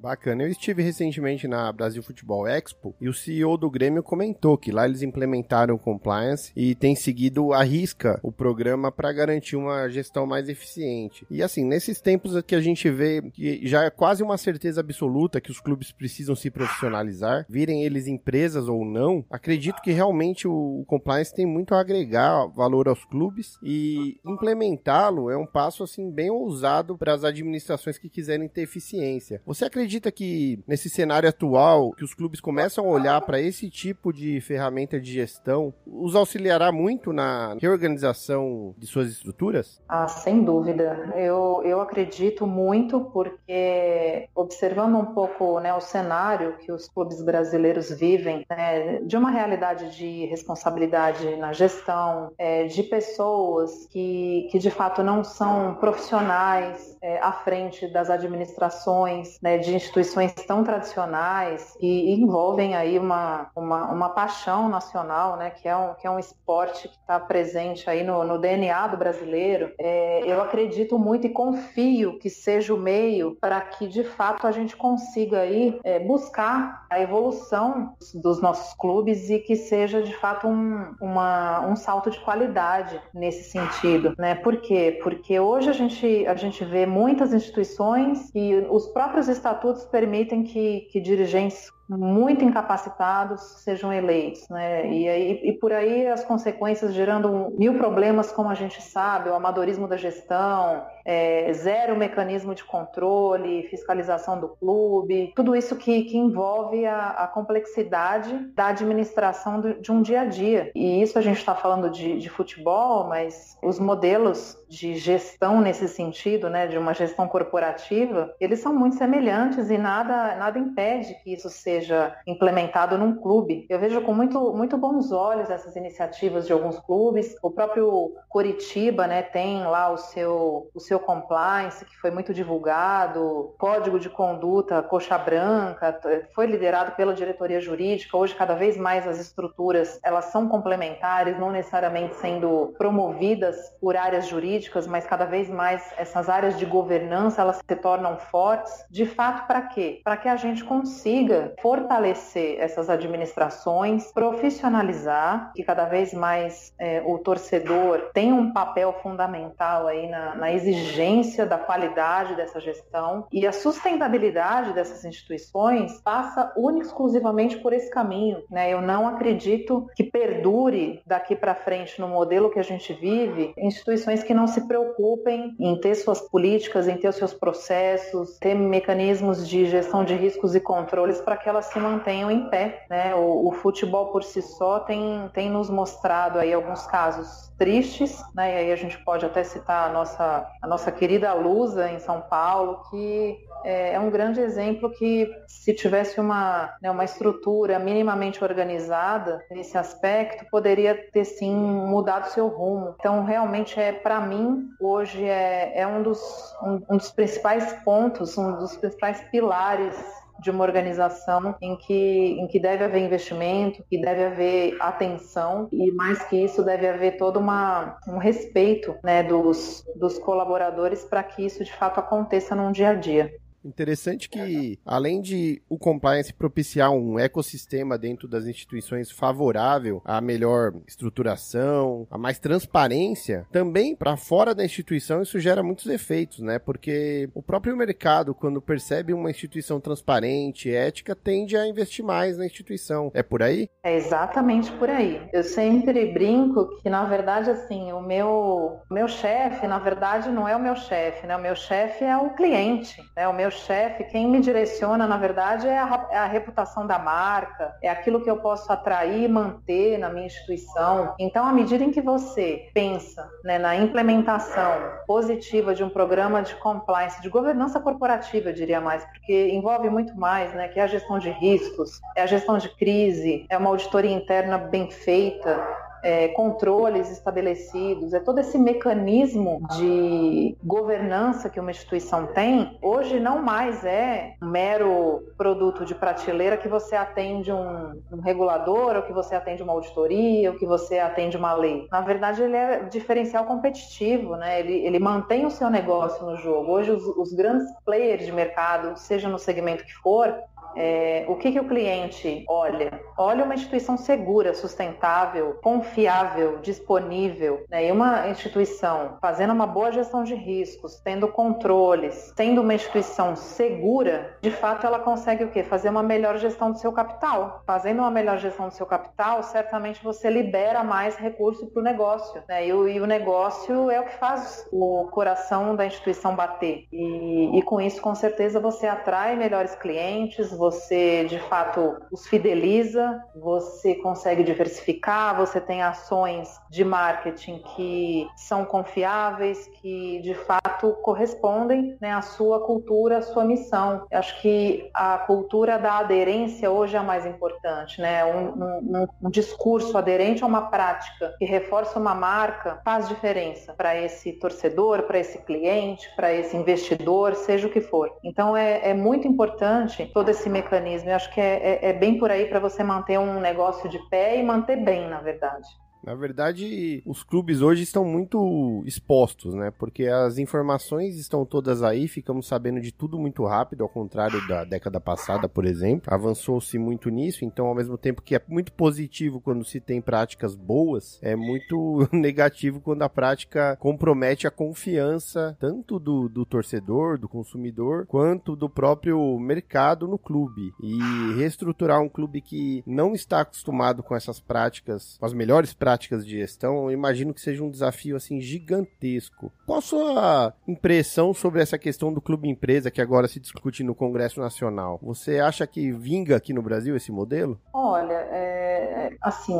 Bacana. 0.00 0.44
Eu 0.44 0.48
estive 0.48 0.82
recentemente 0.82 1.46
na 1.46 1.70
Brasil 1.70 2.02
Futebol 2.02 2.48
Expo 2.48 2.94
e 2.98 3.08
o 3.08 3.12
CEO 3.12 3.58
do 3.58 3.70
Grêmio 3.70 4.02
comentou 4.02 4.56
que 4.56 4.72
lá 4.72 4.86
eles 4.86 5.02
implementaram 5.02 5.76
compliance 5.76 6.52
e 6.56 6.74
tem 6.74 6.96
seguido 6.96 7.52
a 7.52 7.62
risca 7.62 8.18
o 8.22 8.32
programa 8.32 8.90
para 8.90 9.12
garantir 9.12 9.56
uma 9.56 9.88
gestão 9.90 10.26
mais 10.26 10.48
eficiente. 10.48 11.26
E 11.30 11.42
assim, 11.42 11.64
nesses 11.64 12.00
tempos 12.00 12.40
que 12.42 12.54
a 12.54 12.60
gente 12.62 12.88
vê 12.88 13.20
que 13.30 13.66
já 13.66 13.84
é 13.84 13.90
quase 13.90 14.22
uma 14.22 14.38
certeza 14.38 14.80
absoluta 14.80 15.40
que 15.40 15.50
os 15.50 15.60
clubes 15.60 15.92
precisam 15.92 16.34
se 16.34 16.50
profissionalizar, 16.50 17.44
virem 17.46 17.84
eles 17.84 18.06
empresas 18.06 18.68
ou 18.68 18.86
não, 18.86 19.22
acredito 19.30 19.82
que 19.82 19.92
realmente 19.92 20.48
o 20.48 20.82
compliance 20.86 21.34
tem 21.34 21.44
muito 21.44 21.74
a 21.74 21.80
agregar 21.80 22.46
valor 22.46 22.88
aos 22.88 23.04
clubes 23.04 23.58
e 23.62 24.18
implementá-lo 24.24 25.30
é 25.30 25.36
um 25.36 25.46
passo 25.46 25.82
assim 25.82 26.10
bem 26.10 26.30
ousado 26.30 26.96
para 26.96 27.12
as 27.12 27.22
administrações 27.22 27.98
que 27.98 28.08
quiserem 28.08 28.48
ter 28.48 28.62
eficiência. 28.62 29.42
Você 29.44 29.66
acredita 29.66 29.89
que 30.12 30.62
nesse 30.68 30.88
cenário 30.88 31.28
atual 31.28 31.92
que 31.92 32.04
os 32.04 32.14
clubes 32.14 32.40
começam 32.40 32.84
a 32.84 32.88
olhar 32.88 33.20
para 33.22 33.40
esse 33.40 33.68
tipo 33.68 34.12
de 34.12 34.40
ferramenta 34.40 35.00
de 35.00 35.12
gestão, 35.12 35.72
os 35.86 36.14
auxiliará 36.14 36.70
muito 36.70 37.12
na 37.12 37.56
reorganização 37.60 38.74
de 38.78 38.86
suas 38.86 39.08
estruturas? 39.08 39.80
Ah, 39.88 40.06
sem 40.06 40.44
dúvida. 40.44 41.12
Eu, 41.16 41.62
eu 41.64 41.80
acredito 41.80 42.46
muito 42.46 43.00
porque 43.12 44.28
observando 44.34 44.96
um 44.96 45.06
pouco 45.06 45.58
né, 45.60 45.72
o 45.74 45.80
cenário 45.80 46.56
que 46.58 46.70
os 46.70 46.88
clubes 46.88 47.22
brasileiros 47.22 47.90
vivem, 47.90 48.44
né, 48.48 49.00
de 49.00 49.16
uma 49.16 49.30
realidade 49.30 49.96
de 49.96 50.26
responsabilidade 50.26 51.36
na 51.36 51.52
gestão, 51.52 52.32
é, 52.36 52.64
de 52.64 52.82
pessoas 52.82 53.86
que, 53.86 54.48
que 54.50 54.58
de 54.58 54.70
fato 54.70 55.02
não 55.02 55.24
são 55.24 55.74
profissionais 55.76 56.96
é, 57.02 57.18
à 57.20 57.32
frente 57.32 57.88
das 57.88 58.10
administrações, 58.10 59.38
né, 59.40 59.58
de 59.58 59.79
instituições 59.80 60.34
tão 60.34 60.62
tradicionais 60.62 61.76
e 61.80 62.12
envolvem 62.12 62.76
aí 62.76 62.98
uma, 62.98 63.50
uma, 63.56 63.90
uma 63.90 64.08
paixão 64.10 64.68
nacional, 64.68 65.36
né, 65.36 65.50
que, 65.50 65.66
é 65.66 65.76
um, 65.76 65.94
que 65.94 66.06
é 66.06 66.10
um 66.10 66.18
esporte 66.18 66.88
que 66.88 66.96
está 66.96 67.18
presente 67.18 67.88
aí 67.88 68.04
no, 68.04 68.22
no, 68.24 68.38
DNA 68.38 68.88
do 68.88 68.96
brasileiro. 68.96 69.72
É, 69.78 70.22
eu 70.26 70.42
acredito 70.42 70.98
muito 70.98 71.26
e 71.26 71.30
confio 71.30 72.18
que 72.18 72.28
seja 72.28 72.74
o 72.74 72.78
meio 72.78 73.36
para 73.40 73.60
que 73.60 73.88
de 73.88 74.04
fato 74.04 74.46
a 74.46 74.52
gente 74.52 74.76
consiga 74.76 75.40
aí 75.40 75.80
é, 75.82 75.98
buscar 75.98 76.86
a 76.90 77.00
evolução 77.00 77.94
dos 78.14 78.40
nossos 78.40 78.74
clubes 78.74 79.30
e 79.30 79.38
que 79.38 79.56
seja 79.56 80.02
de 80.02 80.14
fato 80.16 80.46
um, 80.46 80.94
uma, 81.00 81.66
um 81.66 81.76
salto 81.76 82.10
de 82.10 82.20
qualidade 82.20 83.00
nesse 83.14 83.50
sentido, 83.50 84.14
né? 84.18 84.34
Por 84.34 84.58
quê? 84.58 84.98
Porque 85.02 85.38
hoje 85.38 85.70
a 85.70 85.72
gente, 85.72 86.26
a 86.26 86.34
gente 86.34 86.64
vê 86.64 86.86
muitas 86.86 87.32
instituições 87.32 88.30
e 88.34 88.54
os 88.68 88.86
próprios 88.88 89.28
estatutos 89.28 89.69
permitem 89.90 90.42
que, 90.42 90.88
que 90.90 91.00
dirigentes 91.00 91.70
muito 91.96 92.44
incapacitados 92.44 93.40
sejam 93.62 93.92
eleitos, 93.92 94.48
né? 94.48 94.90
E, 94.90 95.08
aí, 95.08 95.40
e 95.42 95.52
por 95.54 95.72
aí 95.72 96.06
as 96.06 96.24
consequências 96.24 96.94
gerando 96.94 97.52
mil 97.58 97.74
problemas, 97.74 98.30
como 98.30 98.48
a 98.48 98.54
gente 98.54 98.80
sabe, 98.82 99.28
o 99.28 99.34
amadorismo 99.34 99.88
da 99.88 99.96
gestão, 99.96 100.84
é, 101.04 101.52
zero 101.52 101.96
mecanismo 101.96 102.54
de 102.54 102.64
controle, 102.64 103.64
fiscalização 103.64 104.38
do 104.38 104.48
clube, 104.48 105.32
tudo 105.34 105.56
isso 105.56 105.76
que, 105.76 106.02
que 106.04 106.16
envolve 106.16 106.86
a, 106.86 107.08
a 107.10 107.26
complexidade 107.26 108.36
da 108.54 108.68
administração 108.68 109.60
do, 109.60 109.74
de 109.80 109.90
um 109.90 110.02
dia 110.02 110.22
a 110.22 110.24
dia. 110.24 110.70
E 110.74 111.02
isso 111.02 111.18
a 111.18 111.22
gente 111.22 111.38
está 111.38 111.54
falando 111.54 111.90
de, 111.90 112.18
de 112.18 112.28
futebol, 112.28 113.08
mas 113.08 113.58
os 113.62 113.80
modelos 113.80 114.56
de 114.68 114.94
gestão 114.94 115.60
nesse 115.60 115.88
sentido, 115.88 116.48
né, 116.48 116.66
de 116.66 116.78
uma 116.78 116.94
gestão 116.94 117.26
corporativa, 117.26 118.32
eles 118.38 118.60
são 118.60 118.72
muito 118.72 118.96
semelhantes 118.96 119.70
e 119.70 119.76
nada, 119.76 120.36
nada 120.36 120.58
impede 120.58 121.14
que 121.22 121.32
isso 121.32 121.50
seja 121.50 121.79
implementado 122.26 122.98
num 122.98 123.16
clube. 123.16 123.66
Eu 123.68 123.78
vejo 123.78 124.00
com 124.02 124.12
muito, 124.12 124.52
muito 124.52 124.76
bons 124.76 125.12
olhos 125.12 125.50
essas 125.50 125.76
iniciativas 125.76 126.46
de 126.46 126.52
alguns 126.52 126.78
clubes. 126.78 127.36
O 127.42 127.50
próprio 127.50 128.14
Coritiba, 128.28 129.06
né, 129.06 129.22
tem 129.22 129.62
lá 129.64 129.90
o 129.90 129.96
seu, 129.96 130.70
o 130.74 130.80
seu 130.80 130.98
compliance 130.98 131.84
que 131.84 131.96
foi 131.96 132.10
muito 132.10 132.34
divulgado, 132.34 133.54
código 133.58 133.98
de 133.98 134.08
conduta 134.08 134.82
coxa 134.82 135.16
branca, 135.16 135.98
foi 136.34 136.46
liderado 136.46 136.92
pela 136.92 137.14
diretoria 137.14 137.60
jurídica. 137.60 138.16
Hoje 138.16 138.34
cada 138.34 138.54
vez 138.54 138.76
mais 138.76 139.06
as 139.06 139.18
estruturas 139.18 139.98
elas 140.02 140.26
são 140.26 140.48
complementares, 140.48 141.38
não 141.38 141.50
necessariamente 141.50 142.16
sendo 142.16 142.74
promovidas 142.76 143.56
por 143.80 143.96
áreas 143.96 144.26
jurídicas 144.26 144.86
mas 144.86 145.06
cada 145.06 145.24
vez 145.24 145.48
mais 145.48 145.92
essas 145.96 146.28
áreas 146.28 146.58
de 146.58 146.66
governança 146.66 147.42
elas 147.42 147.56
se 147.58 147.76
tornam 147.76 148.16
fortes. 148.18 148.84
De 148.90 149.06
fato, 149.06 149.46
para 149.46 149.62
quê? 149.62 150.00
Para 150.02 150.16
que 150.16 150.28
a 150.28 150.36
gente 150.36 150.64
consiga 150.64 151.54
fortalecer 151.70 152.56
essas 152.58 152.90
administrações, 152.90 154.10
profissionalizar, 154.12 155.52
que 155.54 155.62
cada 155.62 155.84
vez 155.84 156.12
mais 156.12 156.74
é, 156.76 157.00
o 157.06 157.16
torcedor 157.18 158.10
tem 158.12 158.32
um 158.32 158.52
papel 158.52 158.92
fundamental 159.04 159.86
aí 159.86 160.08
na, 160.08 160.34
na 160.34 160.52
exigência 160.52 161.46
da 161.46 161.56
qualidade 161.56 162.34
dessa 162.34 162.58
gestão 162.58 163.24
e 163.32 163.46
a 163.46 163.52
sustentabilidade 163.52 164.72
dessas 164.72 165.04
instituições 165.04 166.00
passa 166.00 166.52
única 166.56 166.86
exclusivamente 166.86 167.58
por 167.58 167.72
esse 167.72 167.88
caminho. 167.88 168.42
Né? 168.50 168.72
Eu 168.72 168.82
não 168.82 169.06
acredito 169.06 169.86
que 169.94 170.02
perdure 170.02 171.00
daqui 171.06 171.36
para 171.36 171.54
frente 171.54 172.00
no 172.00 172.08
modelo 172.08 172.50
que 172.50 172.58
a 172.58 172.64
gente 172.64 172.92
vive 172.94 173.54
instituições 173.56 174.24
que 174.24 174.34
não 174.34 174.48
se 174.48 174.66
preocupem 174.66 175.54
em 175.60 175.80
ter 175.80 175.94
suas 175.94 176.20
políticas, 176.20 176.88
em 176.88 176.96
ter 176.96 177.06
os 177.06 177.16
seus 177.16 177.32
processos, 177.32 178.38
ter 178.38 178.56
mecanismos 178.56 179.48
de 179.48 179.66
gestão 179.66 180.04
de 180.04 180.16
riscos 180.16 180.56
e 180.56 180.60
controles 180.60 181.20
para 181.20 181.36
que 181.36 181.48
elas 181.50 181.66
se 181.66 181.78
mantenham 181.78 182.30
em 182.30 182.48
pé. 182.48 182.86
Né? 182.88 183.14
O, 183.14 183.48
o, 183.48 183.52
futebol 183.52 184.06
por 184.06 184.22
si 184.22 184.40
só 184.40 184.80
tem, 184.80 185.28
tem 185.34 185.50
nos 185.50 185.68
mostrado 185.68 186.38
aí 186.38 186.52
alguns 186.52 186.86
casos 186.86 187.50
tristes, 187.58 188.22
né? 188.34 188.54
e 188.54 188.56
aí 188.58 188.72
a 188.72 188.76
gente 188.76 188.96
pode 189.04 189.26
até 189.26 189.44
citar 189.44 189.90
a 189.90 189.92
nossa, 189.92 190.46
a 190.62 190.66
nossa 190.66 190.90
querida 190.90 191.32
Lusa 191.34 191.90
em 191.90 191.98
São 191.98 192.22
Paulo, 192.22 192.82
que 192.90 193.38
é, 193.64 193.94
é 193.94 194.00
um 194.00 194.10
grande 194.10 194.40
exemplo 194.40 194.90
que 194.90 195.30
se 195.46 195.74
tivesse 195.74 196.20
uma, 196.20 196.74
né, 196.80 196.90
uma 196.90 197.04
estrutura 197.04 197.78
minimamente 197.78 198.42
organizada 198.42 199.44
nesse 199.50 199.76
aspecto, 199.76 200.46
poderia 200.50 200.94
ter 201.12 201.24
sim 201.24 201.54
mudado 201.54 202.30
seu 202.30 202.48
rumo. 202.48 202.94
Então, 202.98 203.24
realmente, 203.24 203.78
é 203.78 203.92
para 203.92 204.20
mim, 204.20 204.68
hoje 204.80 205.24
é, 205.24 205.80
é 205.80 205.86
um, 205.86 206.02
dos, 206.02 206.20
um, 206.62 206.80
um 206.90 206.96
dos 206.96 207.12
principais 207.12 207.72
pontos, 207.84 208.38
um 208.38 208.56
dos 208.56 208.76
principais 208.76 209.20
pilares 209.30 209.96
de 210.40 210.50
uma 210.50 210.64
organização 210.64 211.54
em 211.60 211.76
que, 211.76 211.92
em 212.40 212.46
que 212.46 212.58
deve 212.58 212.84
haver 212.84 213.02
investimento, 213.02 213.84
que 213.88 214.00
deve 214.00 214.24
haver 214.24 214.76
atenção 214.80 215.68
e 215.72 215.90
mais 215.92 216.22
que 216.24 216.36
isso 216.36 216.62
deve 216.62 216.88
haver 216.88 217.16
todo 217.16 217.38
uma, 217.38 217.98
um 218.08 218.18
respeito 218.18 218.94
né, 219.02 219.22
dos, 219.22 219.84
dos 219.96 220.18
colaboradores 220.18 221.04
para 221.04 221.22
que 221.22 221.44
isso 221.44 221.64
de 221.64 221.72
fato 221.72 222.00
aconteça 222.00 222.54
num 222.54 222.72
dia 222.72 222.90
a 222.90 222.94
dia. 222.94 223.32
Interessante 223.64 224.28
que, 224.28 224.78
além 224.84 225.20
de 225.20 225.62
o 225.68 225.78
compliance 225.78 226.32
propiciar 226.32 226.90
um 226.90 227.18
ecossistema 227.18 227.98
dentro 227.98 228.26
das 228.26 228.46
instituições 228.46 229.10
favorável 229.10 230.00
à 230.04 230.20
melhor 230.20 230.72
estruturação, 230.86 232.06
a 232.10 232.16
mais 232.16 232.38
transparência, 232.38 233.46
também 233.52 233.94
para 233.94 234.16
fora 234.16 234.54
da 234.54 234.64
instituição 234.64 235.22
isso 235.22 235.38
gera 235.38 235.62
muitos 235.62 235.86
efeitos, 235.86 236.40
né? 236.40 236.58
Porque 236.58 237.28
o 237.34 237.42
próprio 237.42 237.76
mercado, 237.76 238.34
quando 238.34 238.62
percebe 238.62 239.12
uma 239.12 239.30
instituição 239.30 239.80
transparente, 239.80 240.72
ética, 240.72 241.14
tende 241.14 241.56
a 241.56 241.66
investir 241.66 242.04
mais 242.04 242.38
na 242.38 242.46
instituição. 242.46 243.10
É 243.14 243.22
por 243.22 243.42
aí? 243.42 243.68
É 243.82 243.96
exatamente 243.96 244.70
por 244.72 244.88
aí. 244.88 245.20
Eu 245.32 245.42
sempre 245.42 246.12
brinco 246.12 246.68
que, 246.82 246.88
na 246.88 247.04
verdade, 247.04 247.50
assim, 247.50 247.92
o 247.92 248.00
meu, 248.00 248.80
meu 248.90 249.08
chefe, 249.08 249.66
na 249.66 249.78
verdade, 249.78 250.30
não 250.30 250.48
é 250.48 250.56
o 250.56 250.62
meu 250.62 250.76
chefe, 250.76 251.26
né? 251.26 251.36
O 251.36 251.42
meu 251.42 251.54
chefe 251.54 252.04
é 252.04 252.16
o 252.16 252.30
cliente, 252.30 253.02
né? 253.16 253.28
O 253.28 253.34
meu 253.34 253.49
meu 253.50 253.58
chefe, 253.58 254.04
quem 254.04 254.28
me 254.28 254.40
direciona, 254.40 255.08
na 255.08 255.16
verdade, 255.16 255.66
é 255.66 255.76
a, 255.76 256.06
é 256.12 256.18
a, 256.18 256.26
reputação 256.26 256.86
da 256.86 256.98
marca, 256.98 257.74
é 257.82 257.88
aquilo 257.88 258.20
que 258.20 258.30
eu 258.30 258.36
posso 258.36 258.72
atrair 258.72 259.24
e 259.24 259.28
manter 259.28 259.98
na 259.98 260.08
minha 260.08 260.26
instituição. 260.26 261.14
Então, 261.18 261.44
à 261.44 261.52
medida 261.52 261.82
em 261.82 261.90
que 261.90 262.00
você 262.00 262.70
pensa 262.72 263.28
né, 263.44 263.58
na 263.58 263.74
implementação 263.74 264.72
positiva 265.04 265.74
de 265.74 265.82
um 265.82 265.88
programa 265.88 266.42
de 266.42 266.54
compliance, 266.56 267.20
de 267.20 267.28
governança 267.28 267.80
corporativa, 267.80 268.50
eu 268.50 268.54
diria 268.54 268.80
mais, 268.80 269.04
porque 269.06 269.48
envolve 269.50 269.90
muito 269.90 270.16
mais, 270.16 270.54
né, 270.54 270.68
que 270.68 270.78
é 270.78 270.84
a 270.84 270.86
gestão 270.86 271.18
de 271.18 271.30
riscos, 271.30 272.00
é 272.16 272.22
a 272.22 272.26
gestão 272.26 272.56
de 272.56 272.68
crise, 272.76 273.46
é 273.50 273.58
uma 273.58 273.70
auditoria 273.70 274.12
interna 274.12 274.58
bem 274.58 274.88
feita, 274.90 275.60
é, 276.02 276.28
controles 276.28 277.10
estabelecidos, 277.10 278.12
é 278.12 278.20
todo 278.20 278.38
esse 278.38 278.58
mecanismo 278.58 279.60
de 279.76 280.56
governança 280.62 281.48
que 281.48 281.60
uma 281.60 281.70
instituição 281.70 282.26
tem, 282.28 282.78
hoje 282.82 283.20
não 283.20 283.42
mais 283.42 283.84
é 283.84 284.34
um 284.42 284.46
mero 284.46 285.22
produto 285.36 285.84
de 285.84 285.94
prateleira 285.94 286.56
que 286.56 286.68
você 286.68 286.96
atende 286.96 287.52
um, 287.52 288.00
um 288.12 288.20
regulador, 288.20 288.96
ou 288.96 289.02
que 289.02 289.12
você 289.12 289.34
atende 289.34 289.62
uma 289.62 289.72
auditoria, 289.72 290.50
ou 290.50 290.58
que 290.58 290.66
você 290.66 290.98
atende 290.98 291.36
uma 291.36 291.52
lei. 291.54 291.86
Na 291.90 292.00
verdade, 292.00 292.42
ele 292.42 292.56
é 292.56 292.84
diferencial 292.84 293.44
competitivo, 293.44 294.36
né? 294.36 294.60
Ele, 294.60 294.74
ele 294.86 294.98
mantém 294.98 295.46
o 295.46 295.50
seu 295.50 295.70
negócio 295.70 296.24
no 296.24 296.36
jogo. 296.36 296.72
Hoje, 296.72 296.90
os, 296.90 297.04
os 297.16 297.32
grandes 297.32 297.66
players 297.84 298.24
de 298.24 298.32
mercado, 298.32 298.96
seja 298.98 299.28
no 299.28 299.38
segmento 299.38 299.84
que 299.84 299.94
for, 299.94 300.34
é, 300.76 301.24
o 301.28 301.36
que, 301.36 301.52
que 301.52 301.60
o 301.60 301.66
cliente 301.66 302.44
olha? 302.48 303.00
Olha 303.22 303.44
uma 303.44 303.52
instituição 303.52 303.98
segura, 303.98 304.54
sustentável, 304.54 305.58
confiável, 305.62 306.56
disponível. 306.62 307.66
Né? 307.68 307.88
E 307.88 307.92
uma 307.92 308.26
instituição 308.28 309.18
fazendo 309.20 309.52
uma 309.52 309.66
boa 309.66 309.92
gestão 309.92 310.24
de 310.24 310.34
riscos, 310.34 310.98
tendo 311.04 311.28
controles, 311.28 312.32
tendo 312.34 312.62
uma 312.62 312.72
instituição 312.72 313.36
segura, 313.36 314.38
de 314.40 314.50
fato 314.50 314.86
ela 314.86 314.98
consegue 314.98 315.44
o 315.44 315.50
quê? 315.50 315.62
Fazer 315.62 315.90
uma 315.90 316.02
melhor 316.02 316.38
gestão 316.38 316.72
do 316.72 316.78
seu 316.78 316.92
capital. 316.92 317.62
Fazendo 317.66 317.98
uma 317.98 318.10
melhor 318.10 318.38
gestão 318.38 318.68
do 318.68 318.74
seu 318.74 318.86
capital, 318.86 319.42
certamente 319.42 320.02
você 320.02 320.30
libera 320.30 320.82
mais 320.82 321.14
recurso 321.16 321.66
para 321.66 321.80
o 321.80 321.84
negócio. 321.84 322.42
Né? 322.48 322.68
E, 322.68 322.72
o, 322.72 322.88
e, 322.88 323.02
o, 323.02 323.06
negócio 323.06 323.90
é 323.90 324.00
o 324.00 324.06
que 324.06 324.16
faz 324.16 324.66
o 324.72 325.08
coração 325.10 325.76
da 325.76 325.84
instituição 325.84 326.34
bater. 326.34 326.86
E, 326.90 327.58
e 327.58 327.62
com 327.64 327.82
isso, 327.82 328.00
com 328.00 328.14
certeza, 328.14 328.58
você 328.58 328.86
atrai 328.86 329.36
melhores 329.36 329.74
clientes, 329.74 330.50
você 330.52 331.26
de 331.26 331.38
fato 331.38 332.00
os 332.10 332.26
fideliza, 332.26 333.09
você 333.34 333.94
consegue 333.96 334.42
diversificar, 334.42 335.36
você 335.36 335.60
tem 335.60 335.82
ações 335.82 336.60
de 336.70 336.84
marketing 336.84 337.58
que 337.74 338.28
são 338.36 338.64
confiáveis, 338.64 339.68
que 339.80 340.20
de 340.20 340.34
fato 340.34 340.92
correspondem 341.02 341.96
né, 342.00 342.12
à 342.12 342.22
sua 342.22 342.60
cultura, 342.60 343.18
à 343.18 343.22
sua 343.22 343.44
missão. 343.44 344.06
Eu 344.10 344.18
acho 344.18 344.40
que 344.40 344.90
a 344.94 345.18
cultura 345.18 345.78
da 345.78 345.98
aderência 345.98 346.70
hoje 346.70 346.96
é 346.96 346.98
a 346.98 347.02
mais 347.02 347.26
importante, 347.26 348.00
né? 348.00 348.24
Um, 348.24 349.02
um, 349.02 349.08
um 349.22 349.30
discurso 349.30 349.96
aderente 349.96 350.42
a 350.42 350.46
uma 350.46 350.70
prática 350.70 351.34
que 351.38 351.44
reforça 351.44 351.98
uma 351.98 352.14
marca 352.14 352.80
faz 352.84 353.08
diferença 353.08 353.72
para 353.72 353.96
esse 353.96 354.32
torcedor, 354.32 355.02
para 355.02 355.18
esse 355.18 355.38
cliente, 355.38 356.08
para 356.16 356.32
esse 356.32 356.56
investidor, 356.56 357.34
seja 357.34 357.66
o 357.66 357.70
que 357.70 357.80
for. 357.80 358.10
Então 358.22 358.56
é, 358.56 358.90
é 358.90 358.94
muito 358.94 359.26
importante 359.26 360.10
todo 360.12 360.28
esse 360.28 360.48
mecanismo. 360.48 361.10
Eu 361.10 361.16
acho 361.16 361.32
que 361.32 361.40
é, 361.40 361.80
é, 361.82 361.90
é 361.90 361.92
bem 361.92 362.18
por 362.18 362.30
aí 362.30 362.46
para 362.46 362.60
você 362.60 362.82
manter 362.82 362.99
um 363.18 363.40
negócio 363.40 363.88
de 363.88 363.98
pé 364.08 364.36
e 364.36 364.42
manter 364.42 364.76
bem, 364.76 365.08
na 365.08 365.20
verdade. 365.20 365.68
Na 366.02 366.14
verdade, 366.14 367.02
os 367.04 367.22
clubes 367.22 367.60
hoje 367.60 367.82
estão 367.82 368.04
muito 368.04 368.82
expostos, 368.86 369.54
né? 369.54 369.70
Porque 369.70 370.06
as 370.06 370.38
informações 370.38 371.16
estão 371.16 371.44
todas 371.44 371.82
aí, 371.82 372.08
ficamos 372.08 372.46
sabendo 372.46 372.80
de 372.80 372.92
tudo 372.92 373.18
muito 373.18 373.44
rápido, 373.44 373.82
ao 373.82 373.88
contrário 373.88 374.46
da 374.48 374.64
década 374.64 374.98
passada, 374.98 375.48
por 375.48 375.66
exemplo. 375.66 376.12
Avançou-se 376.12 376.78
muito 376.78 377.10
nisso, 377.10 377.44
então, 377.44 377.66
ao 377.66 377.74
mesmo 377.74 377.98
tempo 377.98 378.22
que 378.22 378.34
é 378.34 378.42
muito 378.48 378.72
positivo 378.72 379.40
quando 379.40 379.64
se 379.64 379.80
tem 379.80 380.00
práticas 380.00 380.54
boas, 380.54 381.18
é 381.22 381.36
muito 381.36 382.08
negativo 382.12 382.80
quando 382.80 383.02
a 383.02 383.08
prática 383.08 383.76
compromete 383.76 384.46
a 384.46 384.50
confiança 384.50 385.56
tanto 385.60 385.98
do, 385.98 386.28
do 386.28 386.46
torcedor, 386.46 387.18
do 387.18 387.28
consumidor, 387.28 388.06
quanto 388.06 388.56
do 388.56 388.70
próprio 388.70 389.38
mercado 389.38 390.08
no 390.08 390.18
clube. 390.18 390.72
E 390.82 390.98
reestruturar 391.36 392.00
um 392.00 392.08
clube 392.08 392.40
que 392.40 392.82
não 392.86 393.12
está 393.12 393.40
acostumado 393.40 394.02
com 394.02 394.16
essas 394.16 394.40
práticas, 394.40 395.18
com 395.18 395.26
as 395.26 395.34
melhores 395.34 395.74
práticas 395.74 395.89
práticas 395.90 396.24
de 396.24 396.38
gestão, 396.38 396.84
eu 396.84 396.92
imagino 396.92 397.34
que 397.34 397.40
seja 397.40 397.64
um 397.64 397.70
desafio 397.70 398.14
assim 398.14 398.40
gigantesco. 398.40 399.50
Qual 399.66 399.78
a 399.78 399.82
sua 399.82 400.54
impressão 400.68 401.34
sobre 401.34 401.60
essa 401.60 401.76
questão 401.76 402.12
do 402.12 402.20
clube 402.20 402.48
empresa 402.48 402.92
que 402.92 403.00
agora 403.00 403.26
se 403.26 403.40
discute 403.40 403.82
no 403.82 403.92
Congresso 403.92 404.40
Nacional? 404.40 405.00
Você 405.02 405.40
acha 405.40 405.66
que 405.66 405.90
vinga 405.90 406.36
aqui 406.36 406.52
no 406.52 406.62
Brasil 406.62 406.94
esse 406.94 407.10
modelo? 407.10 407.58
Olha, 407.72 408.14
é, 408.30 409.16
assim, 409.20 409.56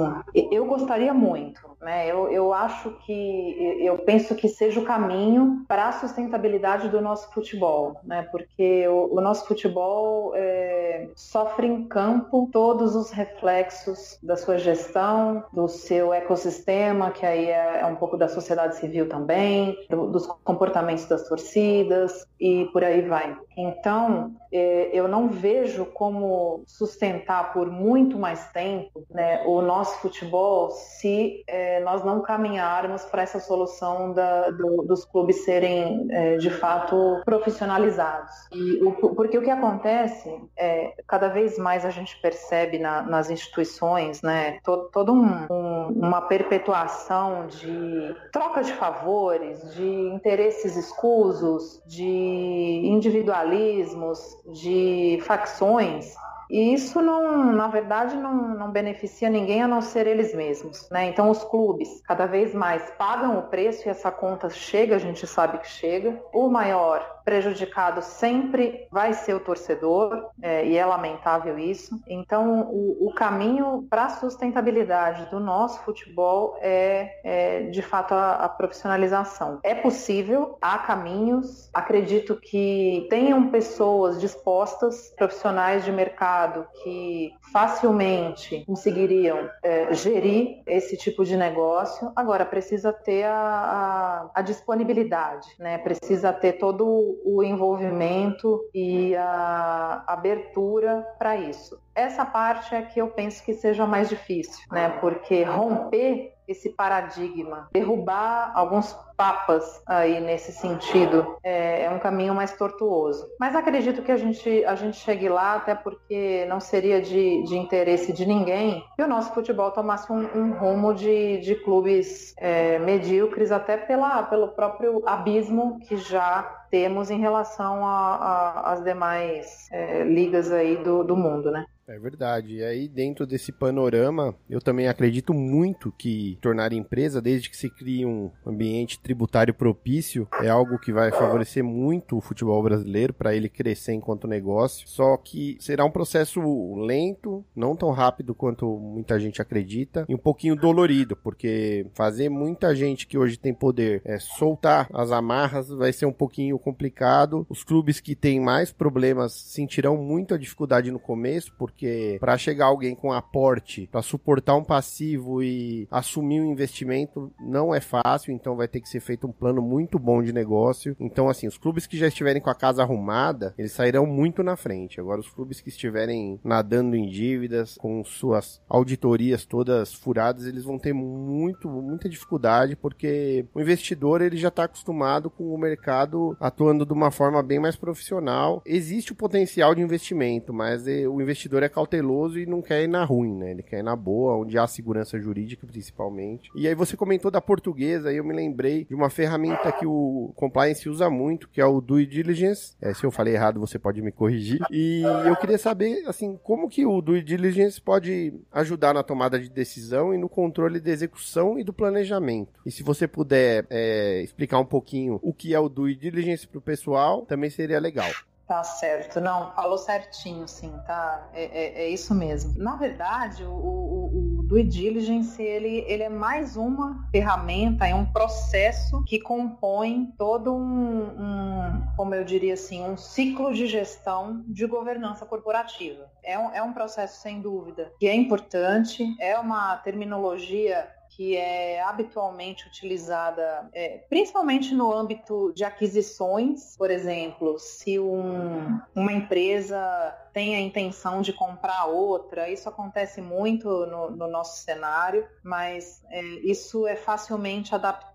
eu 0.53 0.67
gostaria 0.67 1.13
muito, 1.13 1.61
né? 1.81 2.09
Eu, 2.09 2.31
eu 2.31 2.53
acho 2.53 2.93
que 3.05 3.83
eu 3.85 3.99
penso 3.99 4.37
que 4.37 4.49
seja 4.49 4.79
o 4.79 4.85
caminho 4.85 5.65
para 5.67 5.89
a 5.89 5.93
sustentabilidade 5.93 6.89
do 6.89 7.01
nosso 7.01 7.33
futebol, 7.33 7.97
né? 8.05 8.23
Porque 8.31 8.87
o, 8.87 9.17
o 9.17 9.21
nosso 9.21 9.49
futebol 9.49 10.33
é, 10.37 11.09
sofre 11.17 11.67
em 11.67 11.89
campo 11.89 12.49
todos 12.53 12.95
os 12.95 13.11
reflexos 13.11 14.17
da 14.23 14.37
sua 14.37 14.59
gestão, 14.59 15.45
do 15.53 15.67
seu 15.67 16.15
ecossistema, 16.21 17.11
que 17.11 17.27
aí 17.27 17.47
é, 17.47 17.81
é 17.81 17.87
um 17.87 17.97
pouco 17.97 18.17
da 18.17 18.29
sociedade 18.29 18.77
civil 18.77 19.09
também, 19.09 19.77
do, 19.89 20.07
dos 20.07 20.27
comportamentos 20.45 21.07
das 21.07 21.29
torcidas 21.29 22.27
e 22.39 22.69
por 22.73 22.85
aí 22.85 23.03
vai. 23.03 23.37
Então, 23.57 24.33
é, 24.53 24.91
eu 24.93 25.07
não 25.07 25.29
vejo 25.29 25.85
como 25.85 26.63
sustentar 26.67 27.53
por 27.53 27.71
muito 27.71 28.19
mais 28.19 28.51
tempo 28.53 29.05
né, 29.11 29.43
o 29.45 29.61
nosso 29.61 29.99
futebol 30.01 30.71
se 30.71 31.45
é, 31.47 31.81
nós 31.81 32.05
não 32.05 32.23
caminharmos 32.23 33.05
para 33.05 33.23
essa 33.23 33.39
solução 33.39 34.13
da, 34.13 34.51
do, 34.51 34.83
dos 34.83 35.05
clubes 35.05 35.45
serem 35.45 36.07
é, 36.11 36.37
de 36.37 36.51
fato 36.51 37.21
profissionalizados. 37.25 38.33
E 38.53 38.83
o, 38.83 38.93
porque 39.15 39.37
o 39.37 39.43
que 39.43 39.51
acontece 39.51 40.35
é 40.57 40.95
cada 41.07 41.29
vez 41.29 41.59
mais 41.59 41.85
a 41.85 41.91
gente 41.91 42.21
percebe 42.21 42.79
na, 42.79 43.03
nas 43.03 43.31
instituições, 43.31 44.23
né, 44.23 44.59
todo, 44.65 45.13
um, 45.13 45.47
um 45.51 46.07
uma 46.11 46.23
perpetuação 46.23 47.47
de 47.47 48.17
troca 48.33 48.65
de 48.65 48.73
favores, 48.73 49.75
de 49.77 49.85
interesses 49.85 50.75
escusos, 50.77 51.81
de 51.87 52.83
individualismos, 52.85 54.19
de 54.53 55.21
facções 55.23 56.17
e 56.51 56.75
isso 56.75 57.01
não, 57.01 57.53
na 57.53 57.69
verdade, 57.69 58.17
não, 58.17 58.35
não 58.35 58.73
beneficia 58.73 59.31
ninguém 59.31 59.63
a 59.63 59.69
não 59.69 59.81
ser 59.81 60.09
eles 60.09 60.35
mesmos. 60.35 60.91
Né? 60.91 61.07
Então 61.07 61.31
os 61.31 61.45
clubes 61.45 62.03
cada 62.03 62.27
vez 62.27 62.53
mais 62.53 62.91
pagam 62.99 63.39
o 63.39 63.43
preço 63.43 63.87
e 63.87 63.91
essa 63.91 64.11
conta 64.11 64.51
chega, 64.51 64.97
a 64.97 64.99
gente 64.99 65.25
sabe 65.29 65.59
que 65.59 65.69
chega. 65.69 66.21
O 66.35 66.49
maior 66.49 67.20
prejudicado 67.31 68.03
sempre 68.03 68.89
vai 68.91 69.13
ser 69.13 69.35
o 69.35 69.39
torcedor, 69.39 70.31
é, 70.43 70.67
e 70.67 70.77
é 70.77 70.85
lamentável 70.85 71.57
isso. 71.57 72.03
Então, 72.09 72.63
o, 72.63 73.07
o 73.07 73.15
caminho 73.15 73.87
para 73.89 74.07
a 74.07 74.09
sustentabilidade 74.09 75.31
do 75.31 75.39
nosso 75.39 75.81
futebol 75.85 76.59
é, 76.61 77.21
é 77.23 77.63
de 77.71 77.83
fato, 77.83 78.15
a, 78.15 78.33
a, 78.33 78.49
profissionalização. 78.49 79.61
É 79.63 79.77
possível, 79.77 80.59
há 80.61 80.79
caminhos, 80.79 81.71
acredito 81.73 82.35
que 82.35 83.07
tenham 83.09 83.49
pessoas 83.49 84.21
dispostas, 84.21 85.15
profissionais 85.17 85.85
de 85.85 85.93
mercado 85.93 86.67
que 86.83 87.33
facilmente 87.53 88.65
conseguiriam 88.65 89.49
é, 89.63 89.95
gerir 89.95 90.63
esse 90.67 90.97
tipo 90.97 91.25
de 91.25 91.37
negócio. 91.37 92.11
Agora, 92.17 92.45
precisa 92.45 92.93
ter 92.93 93.23
a, 93.23 93.31
a, 93.33 94.31
a, 94.35 94.43
disponibilidade, 94.43 95.47
né? 95.61 95.79
precisa 95.79 96.33
ter 96.33 96.55
todo 96.55 97.20
o 97.25 97.43
envolvimento 97.43 98.61
e 98.75 99.15
a 99.17 100.05
abertura 100.07 101.07
para 101.19 101.37
isso. 101.37 101.81
Essa 101.95 102.25
parte 102.25 102.75
é 102.75 102.83
que 102.83 103.01
eu 103.01 103.09
penso 103.09 103.45
que 103.45 103.55
seja 103.55 103.87
mais 103.87 104.09
difícil, 104.09 104.65
né? 104.71 104.89
porque 105.01 105.43
romper 105.43 106.33
esse 106.51 106.71
paradigma, 106.71 107.69
derrubar 107.73 108.53
alguns 108.55 108.93
papas 109.17 109.83
aí 109.87 110.19
nesse 110.19 110.51
sentido 110.51 111.37
é, 111.45 111.85
é, 111.85 111.91
um 111.91 111.99
caminho 111.99 112.35
mais 112.35 112.57
tortuoso. 112.57 113.29
Mas 113.39 113.55
acredito 113.55 114.03
que 114.03 114.11
a 114.11 114.17
gente, 114.17 114.65
a 114.65 114.75
gente 114.75 114.97
chegue 114.97 115.29
lá, 115.29 115.57
até 115.57 115.75
porque 115.75 116.47
não 116.49 116.59
seria 116.59 117.03
de, 117.03 117.43
de 117.43 117.57
interesse 117.57 118.13
de 118.15 118.25
ninguém 118.25 118.83
que 118.97 119.03
o 119.03 119.09
nosso 119.09 119.35
futebol 119.35 119.71
tomasse 119.73 120.11
um, 120.11 120.27
um 120.35 120.53
rumo 120.55 120.95
de, 120.95 121.39
de 121.41 121.55
clubes 121.55 122.35
é, 122.39 122.79
medíocres, 122.79 123.53
até 123.53 123.77
pela, 123.77 124.23
pelo 124.23 124.49
próprio 124.49 125.03
abismo 125.07 125.79
que 125.81 125.99
já 125.99 126.43
temos 126.71 127.11
em 127.11 127.19
relação 127.19 127.83
às 127.87 128.83
demais 128.83 129.69
é, 129.71 130.03
ligas 130.05 130.51
aí 130.51 130.77
do, 130.77 131.05
do 131.05 131.17
mundo, 131.17 131.51
né? 131.51 131.67
É 131.91 131.99
verdade. 131.99 132.55
E 132.55 132.63
aí, 132.63 132.87
dentro 132.87 133.27
desse 133.27 133.51
panorama, 133.51 134.33
eu 134.49 134.61
também 134.61 134.87
acredito 134.87 135.35
muito 135.35 135.91
que 135.91 136.39
tornar 136.41 136.73
empresa, 136.73 137.21
desde 137.21 137.51
que 137.51 137.57
se 137.57 137.69
crie 137.69 138.07
um 138.07 138.31
ambiente 138.47 139.01
tributário 139.01 139.53
propício, 139.53 140.29
é 140.41 140.49
algo 140.49 140.79
que 140.79 140.93
vai 140.93 141.11
favorecer 141.11 141.65
muito 141.65 142.17
o 142.17 142.21
futebol 142.21 142.63
brasileiro 142.63 143.13
para 143.13 143.35
ele 143.35 143.49
crescer 143.49 143.93
enquanto 143.93 144.29
negócio. 144.29 144.89
Só 144.89 145.17
que 145.17 145.57
será 145.59 145.85
um 145.85 145.91
processo 145.91 146.41
lento, 146.77 147.45
não 147.57 147.75
tão 147.75 147.91
rápido 147.91 148.37
quanto 148.37 148.67
muita 148.79 149.19
gente 149.19 149.43
acredita, 149.43 150.07
e 150.09 150.15
um 150.15 150.19
pouquinho 150.19 150.55
dolorido, 150.55 151.17
porque 151.17 151.87
fazer 151.95 152.29
muita 152.29 152.73
gente 152.73 153.05
que 153.05 153.19
hoje 153.19 153.37
tem 153.37 153.53
poder 153.53 154.01
é, 154.05 154.17
soltar 154.21 154.89
as 154.93 155.11
amarras 155.11 155.69
vai 155.69 155.93
ser 155.93 156.07
um 156.07 156.13
pouquinho 156.13 156.57
complicado. 156.57 157.45
Os 157.51 157.65
clubes 157.65 157.99
que 157.99 158.15
têm 158.15 158.39
mais 158.39 158.71
problemas 158.71 159.33
sentirão 159.33 159.97
muito 159.97 160.35
a 160.35 160.39
dificuldade 160.39 160.93
no 160.93 161.01
começo, 161.01 161.53
porque 161.59 161.80
para 162.19 162.39
chegar 162.39 162.67
alguém 162.67 162.95
com 162.95 163.13
aporte 163.13 163.89
para 163.91 164.03
suportar 164.03 164.57
um 164.57 164.65
passivo 164.65 165.43
e 165.43 165.87
assumir 165.91 166.41
um 166.41 166.51
investimento 166.51 167.33
não 167.41 167.75
é 167.75 167.81
fácil, 167.81 168.33
então 168.33 168.57
vai 168.57 168.69
ter 168.69 168.81
que 168.81 168.89
ser 168.89 169.01
feito 169.01 169.27
um 169.27 169.33
plano 169.33 169.63
muito 169.63 169.99
bom 169.99 170.23
de 170.23 170.33
negócio. 170.33 170.97
Então, 170.99 171.29
assim, 171.29 171.47
os 171.47 171.59
clubes 171.59 171.87
que 171.87 171.97
já 171.97 172.09
estiverem 172.09 172.43
com 172.43 172.51
a 172.51 172.55
casa 172.55 172.83
arrumada, 172.83 173.55
eles 173.59 173.73
sairão 173.73 174.07
muito 174.07 174.43
na 174.43 174.57
frente. 174.57 175.01
Agora, 175.01 175.21
os 175.21 175.31
clubes 175.31 175.61
que 175.61 175.69
estiverem 175.69 176.41
nadando 176.45 176.97
em 176.97 177.09
dívidas, 177.09 177.77
com 177.79 178.05
suas 178.05 178.61
auditorias 178.69 179.45
todas 179.45 179.93
furadas, 179.93 180.47
eles 180.47 180.65
vão 180.65 180.79
ter 180.79 180.93
muito, 180.93 181.69
muita 181.69 182.09
dificuldade, 182.09 182.77
porque 182.77 183.47
o 183.55 183.61
investidor 183.61 184.21
ele 184.21 184.37
já 184.37 184.49
está 184.49 184.65
acostumado 184.65 185.31
com 185.31 185.55
o 185.55 185.59
mercado 185.59 186.37
atuando 186.41 186.85
de 186.85 186.93
uma 186.93 187.11
forma 187.11 187.43
bem 187.43 187.59
mais 187.59 187.77
profissional. 187.77 188.63
Existe 188.65 189.13
o 189.13 189.17
potencial 189.17 189.75
de 189.75 189.83
investimento, 189.83 190.53
mas 190.53 190.87
eh, 190.87 191.09
o 191.09 191.21
investidor 191.21 191.63
é 191.63 191.69
cauteloso 191.71 192.39
e 192.39 192.47
não 192.47 192.61
quer 192.61 192.83
ir 192.83 192.89
na 192.89 193.05
ruim, 193.05 193.35
né? 193.35 193.51
Ele 193.53 193.63
quer 193.63 193.79
ir 193.79 193.83
na 193.83 193.97
boa, 193.97 194.37
onde 194.37 194.59
há 194.59 194.67
segurança 194.67 195.19
jurídica, 195.19 195.67
principalmente. 195.67 196.51
E 196.55 196.69
aí 196.69 196.75
você 196.75 196.97
comentou 196.97 197.31
da 197.31 197.41
portuguesa, 197.41 198.09
aí 198.09 198.17
eu 198.17 198.25
me 198.25 198.35
lembrei 198.35 198.85
de 198.85 198.95
uma 198.95 199.11
ferramenta 199.11 199.73
que 199.73 199.87
o 199.87 200.33
compliance 200.37 200.89
usa 200.89 201.09
muito, 201.09 201.49
que 201.49 201.61
é 201.61 201.67
o 201.67 201.81
due 201.81 202.07
diligence. 202.07 202.75
É, 202.81 202.93
se 202.93 203.05
eu 203.05 203.11
falei 203.11 203.35
errado, 203.35 203.61
você 203.61 203.79
pode 203.79 204.03
me 204.03 204.13
corrigir. 204.13 204.61
E 204.71 205.03
eu 205.27 205.37
queria 205.37 205.59
saber, 205.59 206.05
assim, 206.07 206.39
como 206.43 206.69
que 206.69 206.85
o 206.85 207.01
due 207.01 207.23
diligence 207.23 207.81
pode 207.81 208.35
ajudar 208.53 208.95
na 208.95 209.03
tomada 209.03 209.39
de 209.39 209.49
decisão 209.49 210.15
e 210.15 210.19
no 210.19 210.29
controle 210.29 210.81
da 210.81 210.91
execução 210.91 211.59
e 211.59 211.65
do 211.65 211.73
planejamento. 211.73 212.61
E 212.65 212.71
se 212.71 212.83
você 212.83 213.07
puder 213.07 213.67
é, 213.71 214.23
explicar 214.23 214.59
um 214.59 214.65
pouquinho 214.65 215.19
o 215.23 215.33
que 215.33 215.55
é 215.55 215.61
o 215.61 215.69
due 215.69 215.95
diligence 215.95 216.47
para 216.47 216.59
o 216.59 216.63
pessoal, 216.63 217.27
também 217.27 217.51
seria 217.51 217.79
legal. 217.79 218.11
Tá 218.51 218.65
certo, 218.65 219.21
não, 219.21 219.53
falou 219.53 219.79
certinho, 219.79 220.49
sim, 220.49 220.73
tá? 220.85 221.25
É, 221.33 221.45
é, 221.45 221.83
é 221.85 221.89
isso 221.89 222.13
mesmo. 222.13 222.53
Na 222.59 222.75
verdade, 222.75 223.45
o, 223.45 223.53
o, 223.53 224.39
o 224.41 224.43
due 224.43 224.65
diligence 224.65 225.41
ele, 225.41 225.85
ele 225.87 226.03
é 226.03 226.09
mais 226.09 226.57
uma 226.57 227.09
ferramenta, 227.13 227.87
é 227.87 227.95
um 227.95 228.05
processo 228.05 229.05
que 229.05 229.21
compõe 229.21 230.13
todo 230.19 230.53
um, 230.53 231.03
um, 231.03 231.83
como 231.97 232.13
eu 232.13 232.25
diria 232.25 232.55
assim, 232.55 232.83
um 232.83 232.97
ciclo 232.97 233.55
de 233.55 233.69
gestão 233.69 234.43
de 234.49 234.67
governança 234.67 235.25
corporativa. 235.25 236.11
É 236.21 236.37
um, 236.37 236.53
é 236.53 236.61
um 236.61 236.73
processo 236.73 237.21
sem 237.21 237.41
dúvida 237.41 237.93
que 238.01 238.09
é 238.09 238.15
importante, 238.17 239.15
é 239.21 239.39
uma 239.39 239.77
terminologia 239.77 240.89
que 241.11 241.37
é 241.37 241.83
habitualmente 241.83 242.67
utilizada, 242.67 243.69
é, 243.75 243.99
principalmente 244.09 244.73
no 244.73 244.93
âmbito 244.93 245.53
de 245.55 245.65
aquisições, 245.65 246.77
por 246.77 246.91
exemplo, 246.91 247.59
se 247.59 247.99
um, 247.99 248.81
uma 248.95 249.13
empresa 249.13 249.79
tem 250.33 250.55
a 250.55 250.61
intenção 250.61 251.23
de 251.23 251.33
comprar 251.33 251.87
outra. 251.87 252.49
Isso 252.49 252.69
acontece 252.69 253.21
muito 253.21 253.69
no, 253.87 254.11
no 254.11 254.29
nosso 254.29 254.63
cenário, 254.63 255.27
mas 255.43 256.03
é, 256.11 256.21
isso 256.21 256.87
é 256.87 256.97
facilmente 256.97 257.75
adaptável 257.75 258.11